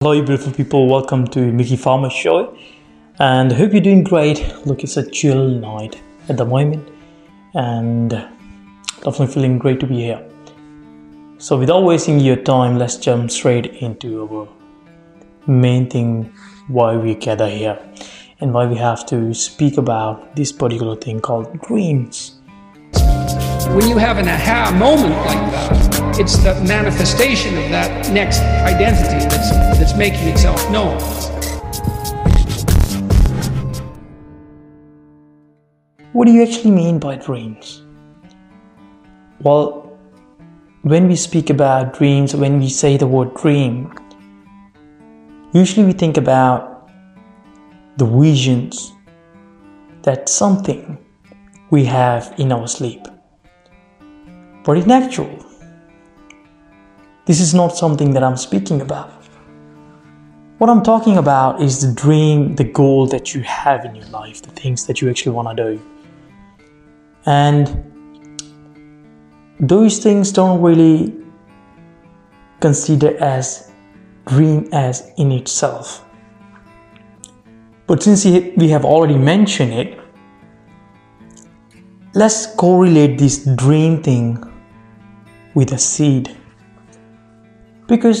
Hello, 0.00 0.12
you 0.12 0.22
beautiful 0.22 0.52
people. 0.52 0.86
Welcome 0.86 1.26
to 1.26 1.40
Miki 1.50 1.74
Farmer 1.74 2.08
Show, 2.08 2.56
and 3.18 3.50
hope 3.50 3.72
you're 3.72 3.80
doing 3.80 4.04
great. 4.04 4.38
Look, 4.64 4.84
it's 4.84 4.96
a 4.96 5.10
chill 5.10 5.48
night 5.48 6.00
at 6.28 6.36
the 6.36 6.44
moment, 6.44 6.88
and 7.54 8.10
definitely 8.10 9.26
feeling 9.26 9.58
great 9.58 9.80
to 9.80 9.88
be 9.88 9.96
here. 9.96 10.24
So, 11.38 11.58
without 11.58 11.82
wasting 11.82 12.20
your 12.20 12.36
time, 12.36 12.78
let's 12.78 12.96
jump 12.96 13.32
straight 13.32 13.66
into 13.82 14.22
our 14.22 14.48
main 15.48 15.90
thing 15.90 16.32
why 16.68 16.96
we 16.96 17.16
gather 17.16 17.48
here 17.48 17.76
and 18.38 18.54
why 18.54 18.66
we 18.66 18.76
have 18.76 19.04
to 19.06 19.34
speak 19.34 19.78
about 19.78 20.36
this 20.36 20.52
particular 20.52 20.94
thing 20.94 21.18
called 21.20 21.60
dreams. 21.62 22.37
When 23.74 23.86
you 23.86 23.98
have 23.98 24.16
an 24.16 24.26
aha 24.28 24.74
moment 24.78 25.14
like 25.26 25.50
that, 25.52 26.18
it's 26.18 26.38
the 26.38 26.54
manifestation 26.64 27.56
of 27.58 27.68
that 27.68 28.10
next 28.10 28.40
identity 28.40 29.24
that's, 29.28 29.50
that's 29.78 29.94
making 29.94 30.26
itself 30.28 30.58
known. 30.70 30.98
What 36.12 36.26
do 36.26 36.32
you 36.32 36.42
actually 36.42 36.70
mean 36.70 36.98
by 36.98 37.16
dreams? 37.16 37.82
Well, 39.42 39.98
when 40.82 41.06
we 41.06 41.14
speak 41.14 41.50
about 41.50 41.92
dreams, 41.92 42.34
when 42.34 42.58
we 42.58 42.70
say 42.70 42.96
the 42.96 43.06
word 43.06 43.34
dream, 43.34 43.92
usually 45.52 45.84
we 45.84 45.92
think 45.92 46.16
about 46.16 46.90
the 47.98 48.06
visions 48.06 48.92
that 50.02 50.30
something 50.30 50.96
we 51.70 51.84
have 51.84 52.34
in 52.38 52.50
our 52.50 52.66
sleep. 52.66 53.06
But 54.68 54.76
in 54.76 54.90
actual, 54.90 55.46
this 57.24 57.40
is 57.40 57.54
not 57.54 57.74
something 57.74 58.12
that 58.12 58.22
I'm 58.22 58.36
speaking 58.36 58.82
about. 58.82 59.10
What 60.58 60.68
I'm 60.68 60.82
talking 60.82 61.16
about 61.16 61.62
is 61.62 61.80
the 61.80 61.94
dream, 61.94 62.54
the 62.54 62.64
goal 62.64 63.06
that 63.06 63.32
you 63.34 63.40
have 63.44 63.86
in 63.86 63.94
your 63.94 64.04
life, 64.08 64.42
the 64.42 64.50
things 64.50 64.84
that 64.86 65.00
you 65.00 65.08
actually 65.08 65.32
want 65.32 65.56
to 65.56 65.64
do. 65.64 65.82
And 67.24 67.64
those 69.58 70.00
things 70.00 70.32
don't 70.32 70.60
really 70.60 71.16
consider 72.60 73.16
as 73.24 73.72
dream 74.26 74.68
as 74.72 75.10
in 75.16 75.32
itself. 75.32 76.04
But 77.86 78.02
since 78.02 78.26
we 78.26 78.68
have 78.68 78.84
already 78.84 79.16
mentioned 79.16 79.72
it, 79.72 79.98
let's 82.12 82.54
correlate 82.54 83.18
this 83.18 83.46
dream 83.56 84.02
thing 84.02 84.44
with 85.58 85.72
a 85.72 85.78
seed. 85.78 86.30
Because 87.88 88.20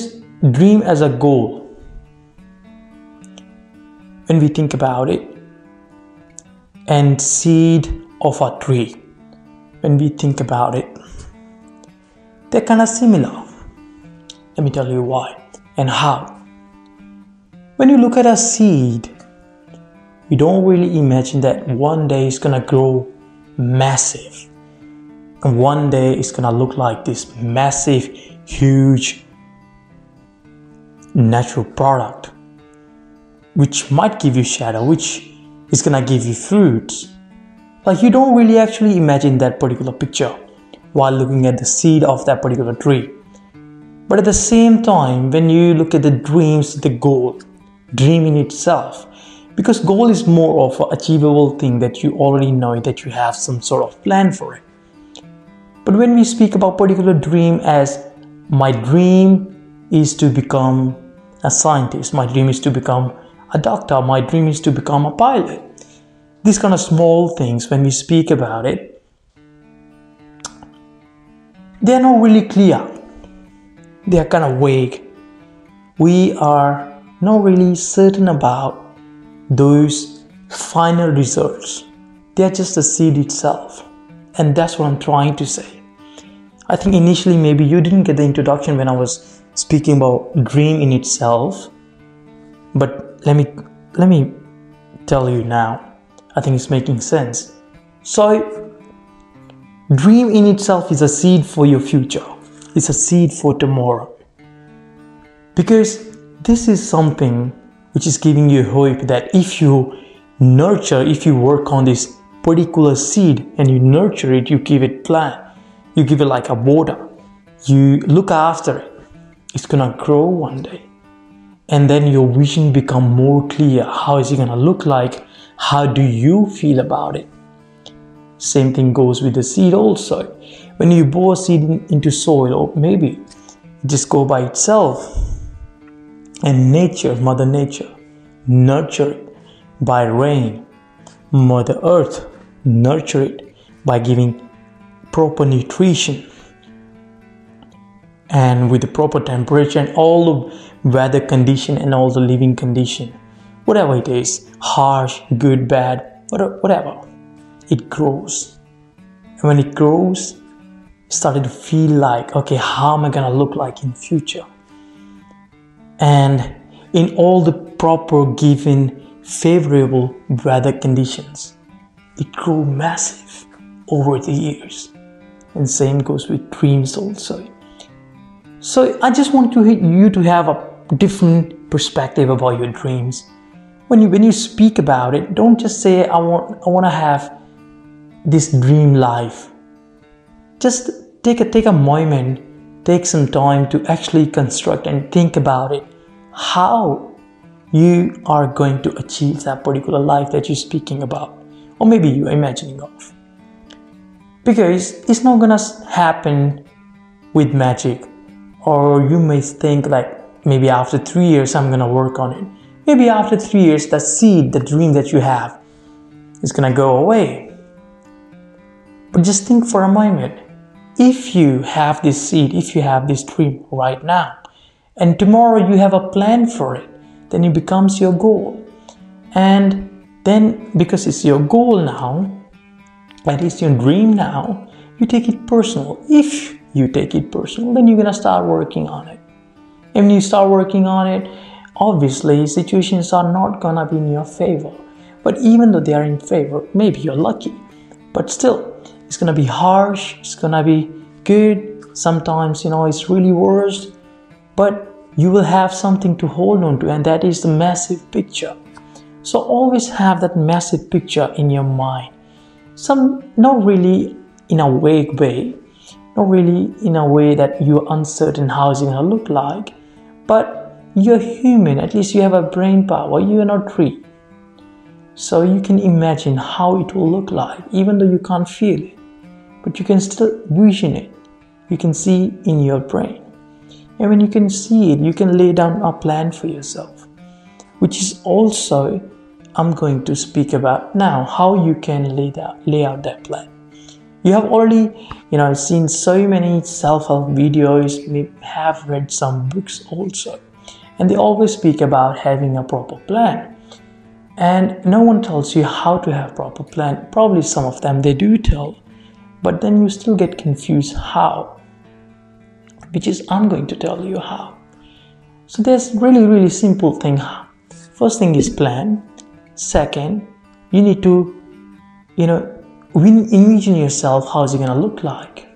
dream 0.58 0.82
as 0.82 1.02
a 1.02 1.08
goal, 1.08 1.44
when 4.26 4.40
we 4.40 4.48
think 4.48 4.74
about 4.74 5.08
it, 5.08 5.22
and 6.88 7.22
seed 7.22 7.86
of 8.22 8.40
a 8.40 8.58
tree, 8.58 8.96
when 9.82 9.98
we 9.98 10.08
think 10.08 10.40
about 10.40 10.74
it, 10.74 10.98
they're 12.50 12.68
kind 12.72 12.82
of 12.82 12.88
similar. 12.88 13.44
Let 14.56 14.64
me 14.64 14.70
tell 14.70 14.90
you 14.90 15.02
why 15.04 15.40
and 15.76 15.88
how. 15.88 16.18
When 17.76 17.88
you 17.88 17.98
look 17.98 18.16
at 18.16 18.26
a 18.26 18.36
seed, 18.36 19.08
you 20.28 20.36
don't 20.36 20.64
really 20.64 20.98
imagine 20.98 21.40
that 21.42 21.68
one 21.68 22.08
day 22.08 22.26
it's 22.26 22.40
gonna 22.40 22.64
grow 22.74 23.06
massive 23.56 24.48
and 25.44 25.56
one 25.56 25.88
day 25.88 26.14
it's 26.14 26.32
gonna 26.32 26.50
look 26.50 26.76
like 26.76 27.04
this 27.04 27.34
massive, 27.36 28.06
huge 28.44 29.24
natural 31.14 31.64
product, 31.64 32.30
which 33.54 33.90
might 33.90 34.18
give 34.18 34.36
you 34.36 34.42
shadow, 34.42 34.84
which 34.84 35.30
is 35.70 35.80
gonna 35.82 36.02
give 36.02 36.24
you 36.26 36.34
fruits. 36.34 37.08
Like 37.86 38.02
you 38.02 38.10
don't 38.10 38.34
really 38.34 38.58
actually 38.58 38.96
imagine 38.96 39.38
that 39.38 39.60
particular 39.60 39.92
picture 39.92 40.36
while 40.92 41.12
looking 41.12 41.46
at 41.46 41.58
the 41.58 41.64
seed 41.64 42.02
of 42.02 42.26
that 42.26 42.42
particular 42.42 42.74
tree. 42.74 43.10
But 44.08 44.18
at 44.18 44.24
the 44.24 44.32
same 44.32 44.82
time, 44.82 45.30
when 45.30 45.48
you 45.48 45.74
look 45.74 45.94
at 45.94 46.02
the 46.02 46.10
dreams, 46.10 46.80
the 46.80 46.88
goal, 46.88 47.40
dream 47.94 48.26
in 48.26 48.36
itself, 48.36 49.06
because 49.54 49.78
goal 49.80 50.08
is 50.08 50.26
more 50.26 50.66
of 50.66 50.80
an 50.80 50.86
achievable 50.96 51.58
thing 51.58 51.78
that 51.78 52.02
you 52.02 52.16
already 52.16 52.50
know 52.50 52.80
that 52.80 53.04
you 53.04 53.10
have 53.12 53.36
some 53.36 53.60
sort 53.60 53.84
of 53.84 54.02
plan 54.02 54.32
for 54.32 54.54
it 54.54 54.62
but 55.88 55.96
when 55.96 56.14
we 56.14 56.22
speak 56.22 56.54
about 56.54 56.76
particular 56.76 57.14
dream 57.14 57.60
as 57.60 58.04
my 58.50 58.70
dream 58.70 59.88
is 59.90 60.14
to 60.14 60.28
become 60.28 60.94
a 61.44 61.50
scientist, 61.50 62.12
my 62.12 62.26
dream 62.26 62.50
is 62.50 62.60
to 62.60 62.70
become 62.70 63.10
a 63.54 63.58
doctor, 63.58 64.02
my 64.02 64.20
dream 64.20 64.48
is 64.48 64.60
to 64.60 64.70
become 64.70 65.06
a 65.06 65.10
pilot. 65.12 65.62
These 66.44 66.58
kind 66.58 66.74
of 66.74 66.80
small 66.80 67.30
things, 67.38 67.70
when 67.70 67.84
we 67.84 67.90
speak 67.90 68.30
about 68.30 68.66
it, 68.66 69.02
they 71.80 71.94
are 71.94 72.02
not 72.02 72.20
really 72.20 72.46
clear. 72.46 72.86
They 74.06 74.18
are 74.18 74.26
kind 74.26 74.44
of 74.44 74.60
vague. 74.60 75.02
We 75.96 76.34
are 76.34 77.02
not 77.22 77.42
really 77.42 77.74
certain 77.74 78.28
about 78.28 78.94
those 79.48 80.26
final 80.50 81.08
results. 81.08 81.84
They 82.34 82.44
are 82.44 82.50
just 82.50 82.74
the 82.74 82.82
seed 82.82 83.16
itself. 83.16 83.88
And 84.34 84.54
that's 84.54 84.78
what 84.78 84.86
I'm 84.86 84.98
trying 84.98 85.34
to 85.36 85.46
say. 85.46 85.77
I 86.70 86.76
think 86.76 86.94
initially 86.94 87.36
maybe 87.36 87.64
you 87.64 87.80
didn't 87.80 88.02
get 88.02 88.18
the 88.18 88.24
introduction 88.24 88.76
when 88.76 88.88
I 88.88 88.92
was 88.92 89.42
speaking 89.54 89.96
about 89.96 90.44
dream 90.44 90.82
in 90.82 90.92
itself. 90.92 91.70
But 92.74 93.24
let 93.24 93.36
me 93.36 93.46
let 93.94 94.08
me 94.08 94.34
tell 95.06 95.30
you 95.30 95.44
now. 95.44 95.94
I 96.36 96.42
think 96.42 96.56
it's 96.56 96.68
making 96.68 97.00
sense. 97.00 97.52
So 98.02 98.74
dream 99.94 100.28
in 100.28 100.46
itself 100.46 100.92
is 100.92 101.00
a 101.00 101.08
seed 101.08 101.46
for 101.46 101.64
your 101.64 101.80
future. 101.80 102.26
It's 102.76 102.90
a 102.90 102.92
seed 102.92 103.32
for 103.32 103.58
tomorrow. 103.58 104.14
Because 105.54 106.16
this 106.42 106.68
is 106.68 106.86
something 106.86 107.50
which 107.92 108.06
is 108.06 108.18
giving 108.18 108.50
you 108.50 108.62
hope 108.62 109.00
that 109.08 109.34
if 109.34 109.62
you 109.62 109.96
nurture, 110.38 111.00
if 111.00 111.24
you 111.24 111.34
work 111.34 111.72
on 111.72 111.84
this 111.84 112.14
particular 112.42 112.94
seed 112.94 113.50
and 113.56 113.70
you 113.70 113.78
nurture 113.78 114.34
it, 114.34 114.50
you 114.50 114.58
give 114.58 114.82
it 114.82 115.02
plant, 115.04 115.47
you 115.98 116.04
give 116.04 116.20
it 116.20 116.26
like 116.26 116.48
a 116.48 116.54
water, 116.54 117.08
you 117.64 117.96
look 118.06 118.30
after 118.30 118.78
it, 118.78 118.92
it's 119.52 119.66
gonna 119.66 119.94
grow 119.98 120.26
one 120.26 120.62
day. 120.62 120.82
And 121.70 121.90
then 121.90 122.06
your 122.06 122.28
vision 122.32 122.72
become 122.72 123.10
more 123.10 123.46
clear. 123.48 123.84
How 123.84 124.18
is 124.18 124.30
it 124.30 124.36
gonna 124.36 124.56
look 124.56 124.86
like? 124.86 125.26
How 125.56 125.86
do 125.86 126.00
you 126.00 126.46
feel 126.46 126.78
about 126.78 127.16
it? 127.16 127.28
Same 128.38 128.72
thing 128.72 128.92
goes 128.92 129.20
with 129.20 129.34
the 129.34 129.42
seed 129.42 129.74
also. 129.74 130.22
When 130.76 130.92
you 130.92 131.04
bore 131.04 131.34
seed 131.34 131.62
into 131.90 132.12
soil, 132.12 132.54
or 132.54 132.72
maybe 132.76 133.18
just 133.84 134.08
go 134.08 134.24
by 134.24 134.42
itself, 134.42 135.16
and 136.44 136.70
nature, 136.70 137.16
Mother 137.16 137.44
Nature, 137.44 137.92
nurture 138.46 139.10
it 139.10 139.36
by 139.80 140.04
rain, 140.04 140.64
Mother 141.32 141.80
Earth, 141.82 142.28
nurture 142.64 143.22
it 143.22 143.56
by 143.84 143.98
giving 143.98 144.47
proper 145.12 145.44
nutrition 145.44 146.30
and 148.30 148.70
with 148.70 148.80
the 148.80 148.86
proper 148.86 149.20
temperature 149.20 149.78
and 149.78 149.94
all 149.96 150.24
the 150.24 150.90
weather 150.90 151.20
condition 151.20 151.78
and 151.78 151.94
all 151.94 152.10
the 152.10 152.20
living 152.20 152.54
condition. 152.54 153.12
Whatever 153.64 153.96
it 153.96 154.08
is 154.08 154.50
harsh 154.60 155.20
good 155.38 155.68
bad 155.68 156.24
whatever 156.30 157.00
it 157.68 157.88
grows. 157.88 158.58
And 159.26 159.42
when 159.42 159.58
it 159.58 159.74
grows 159.74 160.32
it 161.06 161.12
started 161.12 161.44
to 161.44 161.50
feel 161.50 161.90
like 161.90 162.36
okay 162.36 162.56
how 162.56 162.96
am 162.96 163.04
i 163.04 163.08
gonna 163.08 163.30
look 163.30 163.54
like 163.54 163.82
in 163.82 163.92
future? 163.94 164.44
And 166.00 166.54
in 166.92 167.14
all 167.16 167.42
the 167.42 167.52
proper 167.52 168.26
given 168.34 169.22
favorable 169.22 170.14
weather 170.44 170.72
conditions 170.72 171.56
it 172.18 172.30
grew 172.32 172.64
massive 172.64 173.46
over 173.90 174.18
the 174.18 174.32
years 174.32 174.92
and 175.54 175.68
same 175.68 175.98
goes 175.98 176.28
with 176.28 176.50
dreams 176.50 176.96
also. 176.96 177.46
So 178.60 178.98
i 179.02 179.10
just 179.10 179.32
want 179.32 179.52
to 179.52 179.64
you 179.70 180.10
to 180.10 180.22
have 180.22 180.48
a 180.48 180.56
different 180.96 181.70
perspective 181.70 182.30
about 182.30 182.58
your 182.58 182.72
dreams. 182.72 183.24
When 183.88 184.02
you 184.02 184.08
when 184.08 184.22
you 184.22 184.32
speak 184.32 184.78
about 184.78 185.14
it 185.14 185.34
don't 185.34 185.58
just 185.58 185.80
say 185.82 186.06
i 186.06 186.18
want 186.18 186.58
i 186.66 186.70
want 186.70 186.86
to 186.86 186.90
have 186.90 187.30
this 188.26 188.52
dream 188.52 188.94
life. 188.94 189.48
Just 190.58 190.90
take 191.22 191.40
a 191.40 191.48
take 191.48 191.66
a 191.66 191.72
moment 191.72 192.44
take 192.88 193.04
some 193.04 193.28
time 193.28 193.68
to 193.68 193.84
actually 193.84 194.26
construct 194.26 194.86
and 194.86 195.12
think 195.12 195.36
about 195.36 195.72
it. 195.72 195.84
How 196.32 197.14
you 197.70 198.22
are 198.24 198.46
going 198.46 198.80
to 198.82 198.96
achieve 198.96 199.44
that 199.44 199.62
particular 199.62 199.98
life 199.98 200.30
that 200.32 200.48
you're 200.48 200.56
speaking 200.56 201.02
about. 201.02 201.38
Or 201.78 201.86
maybe 201.86 202.08
you're 202.08 202.30
imagining 202.30 202.80
of 202.80 203.12
because 204.48 204.92
it's 205.10 205.22
not 205.22 205.38
gonna 205.40 205.60
happen 205.90 206.64
with 207.34 207.52
magic 207.52 208.02
or 208.64 209.06
you 209.10 209.18
may 209.18 209.42
think 209.42 209.86
like 209.86 210.08
maybe 210.46 210.70
after 210.70 210.96
three 210.96 211.26
years 211.26 211.54
I'm 211.54 211.68
gonna 211.68 211.92
work 212.00 212.18
on 212.18 212.32
it. 212.32 212.46
Maybe 212.86 213.10
after 213.10 213.36
three 213.36 213.64
years, 213.64 213.88
that 213.88 214.00
seed, 214.00 214.54
the 214.54 214.60
dream 214.60 214.94
that 214.94 215.12
you 215.12 215.20
have, 215.20 215.60
is 216.42 216.52
gonna 216.52 216.72
go 216.72 216.96
away. 216.96 217.52
But 219.12 219.22
just 219.22 219.46
think 219.46 219.66
for 219.66 219.84
a 219.84 219.92
moment 219.92 220.40
if 220.98 221.34
you 221.34 221.60
have 221.60 222.00
this 222.02 222.16
seed, 222.16 222.54
if 222.54 222.74
you 222.74 222.80
have 222.80 223.06
this 223.06 223.24
dream 223.24 223.66
right 223.70 224.02
now, 224.02 224.32
and 224.96 225.18
tomorrow 225.18 225.68
you 225.68 225.76
have 225.76 225.92
a 225.92 226.08
plan 226.08 226.46
for 226.46 226.74
it, 226.74 226.88
then 227.28 227.44
it 227.44 227.52
becomes 227.52 228.00
your 228.00 228.14
goal. 228.14 228.64
And 229.34 230.06
then, 230.24 230.70
because 230.74 231.06
it's 231.06 231.22
your 231.22 231.38
goal 231.38 231.84
now, 231.84 232.37
that 233.24 233.42
is 233.42 233.60
your 233.60 233.76
dream 233.76 234.12
now, 234.12 234.68
you 234.98 235.06
take 235.06 235.28
it 235.28 235.46
personal. 235.46 236.04
If 236.08 236.56
you 236.74 236.88
take 236.88 237.14
it 237.14 237.30
personal, 237.32 237.74
then 237.74 237.86
you're 237.86 237.96
gonna 237.96 238.12
start 238.12 238.44
working 238.44 238.88
on 238.88 239.08
it. 239.08 239.20
And 239.94 240.06
when 240.06 240.10
you 240.10 240.20
start 240.20 240.50
working 240.50 240.86
on 240.86 241.06
it, 241.06 241.28
obviously 241.76 242.46
situations 242.46 243.12
are 243.12 243.32
not 243.32 243.60
gonna 243.60 243.86
be 243.86 243.96
in 243.96 244.12
your 244.12 244.24
favor. 244.24 244.72
But 245.22 245.38
even 245.38 245.72
though 245.72 245.80
they 245.80 245.94
are 245.94 246.04
in 246.04 246.18
favor, 246.18 246.66
maybe 246.74 247.00
you're 247.00 247.16
lucky. 247.16 247.54
But 248.12 248.30
still, 248.30 248.76
it's 249.06 249.16
gonna 249.16 249.32
be 249.32 249.44
harsh, 249.44 250.16
it's 250.18 250.34
gonna 250.34 250.62
be 250.62 250.90
good, 251.24 251.96
sometimes 251.96 252.64
you 252.64 252.70
know 252.70 252.86
it's 252.86 253.10
really 253.10 253.32
worst, 253.32 253.92
but 254.56 254.94
you 255.16 255.30
will 255.30 255.44
have 255.44 255.72
something 255.74 256.16
to 256.16 256.26
hold 256.26 256.62
on 256.62 256.78
to, 256.80 256.90
and 256.90 257.04
that 257.04 257.24
is 257.24 257.42
the 257.42 257.48
massive 257.48 258.08
picture. 258.12 258.56
So 259.22 259.40
always 259.40 259.88
have 259.88 260.20
that 260.20 260.36
massive 260.36 260.90
picture 260.90 261.34
in 261.36 261.50
your 261.50 261.64
mind. 261.64 262.14
Some 262.78 263.32
not 263.36 263.64
really 263.64 264.16
in 264.50 264.60
a 264.60 264.78
vague 264.78 265.18
way, 265.18 265.52
not 266.16 266.30
really 266.30 266.72
in 266.86 266.94
a 266.94 267.04
way 267.04 267.34
that 267.34 267.60
you're 267.60 267.84
uncertain 267.90 268.48
how 268.48 268.70
it's 268.70 268.82
gonna 268.82 269.02
look 269.02 269.28
like, 269.28 269.74
but 270.28 270.80
you're 270.94 271.18
human, 271.18 271.80
at 271.80 271.92
least 271.92 272.14
you 272.14 272.22
have 272.22 272.34
a 272.34 272.42
brain 272.42 272.86
power, 272.86 273.18
you 273.18 273.40
are 273.40 273.44
not 273.44 273.68
tree. 273.68 274.00
So 275.16 275.42
you 275.42 275.60
can 275.60 275.80
imagine 275.80 276.36
how 276.36 276.80
it 276.80 276.94
will 276.94 277.10
look 277.10 277.32
like, 277.32 277.58
even 277.72 277.98
though 277.98 278.08
you 278.08 278.20
can't 278.20 278.48
feel 278.48 278.80
it. 278.80 278.96
But 279.64 279.80
you 279.80 279.84
can 279.84 280.00
still 280.00 280.40
vision 280.48 280.94
it. 280.94 281.12
You 281.70 281.78
can 281.78 281.92
see 281.92 282.32
in 282.44 282.62
your 282.62 282.78
brain. 282.78 283.20
And 283.98 284.08
when 284.08 284.20
you 284.20 284.28
can 284.28 284.48
see 284.48 284.92
it, 284.92 285.00
you 285.00 285.12
can 285.12 285.36
lay 285.36 285.52
down 285.52 285.82
a 285.82 285.92
plan 285.92 286.30
for 286.30 286.46
yourself, 286.46 287.08
which 287.80 288.00
is 288.00 288.20
also 288.22 289.00
I'm 289.58 289.72
going 289.72 290.04
to 290.04 290.14
speak 290.14 290.52
about 290.52 290.94
now 290.94 291.24
how 291.24 291.66
you 291.66 291.74
can 291.74 292.16
lay, 292.16 292.30
that, 292.30 292.66
lay 292.66 292.84
out 292.84 293.02
that 293.02 293.24
plan. 293.24 293.50
You 294.22 294.32
have 294.32 294.44
already, 294.44 295.10
you 295.30 295.38
know, 295.38 295.52
seen 295.52 295.88
so 295.88 296.26
many 296.26 296.62
self-help 296.62 297.28
videos, 297.30 298.06
may 298.08 298.30
have 298.40 298.88
read 298.88 299.10
some 299.10 299.48
books 299.48 299.84
also, 299.90 300.40
and 300.98 301.10
they 301.10 301.16
always 301.16 301.52
speak 301.52 301.80
about 301.80 302.18
having 302.18 302.56
a 302.56 302.62
proper 302.62 302.96
plan. 303.00 303.56
And 304.36 304.84
no 304.86 305.02
one 305.02 305.22
tells 305.22 305.56
you 305.56 305.64
how 305.64 305.98
to 305.98 306.12
have 306.12 306.36
proper 306.36 306.62
plan. 306.62 307.08
Probably 307.10 307.42
some 307.42 307.64
of 307.64 307.80
them 307.80 308.00
they 308.00 308.14
do 308.14 308.38
tell, 308.38 308.80
but 309.42 309.60
then 309.60 309.82
you 309.82 309.88
still 309.88 310.14
get 310.14 310.38
confused 310.38 310.96
how 310.96 311.58
which 312.92 313.06
is 313.06 313.26
I'm 313.28 313.48
going 313.48 313.66
to 313.66 313.76
tell 313.76 314.04
you 314.04 314.18
how. 314.18 314.56
So 315.46 315.62
there's 315.62 315.94
really 315.94 316.26
really 316.26 316.48
simple 316.48 316.94
thing. 316.94 317.20
First 317.94 318.18
thing 318.18 318.34
is 318.34 318.48
plan. 318.48 319.02
Second, 319.58 320.24
you 320.70 320.82
need 320.82 321.02
to, 321.02 321.34
you 322.14 322.28
know, 322.28 322.48
envision 322.94 323.74
yourself 323.74 324.28
how's 324.32 324.54
it 324.54 324.58
gonna 324.58 324.78
look 324.78 325.02
like. 325.02 325.48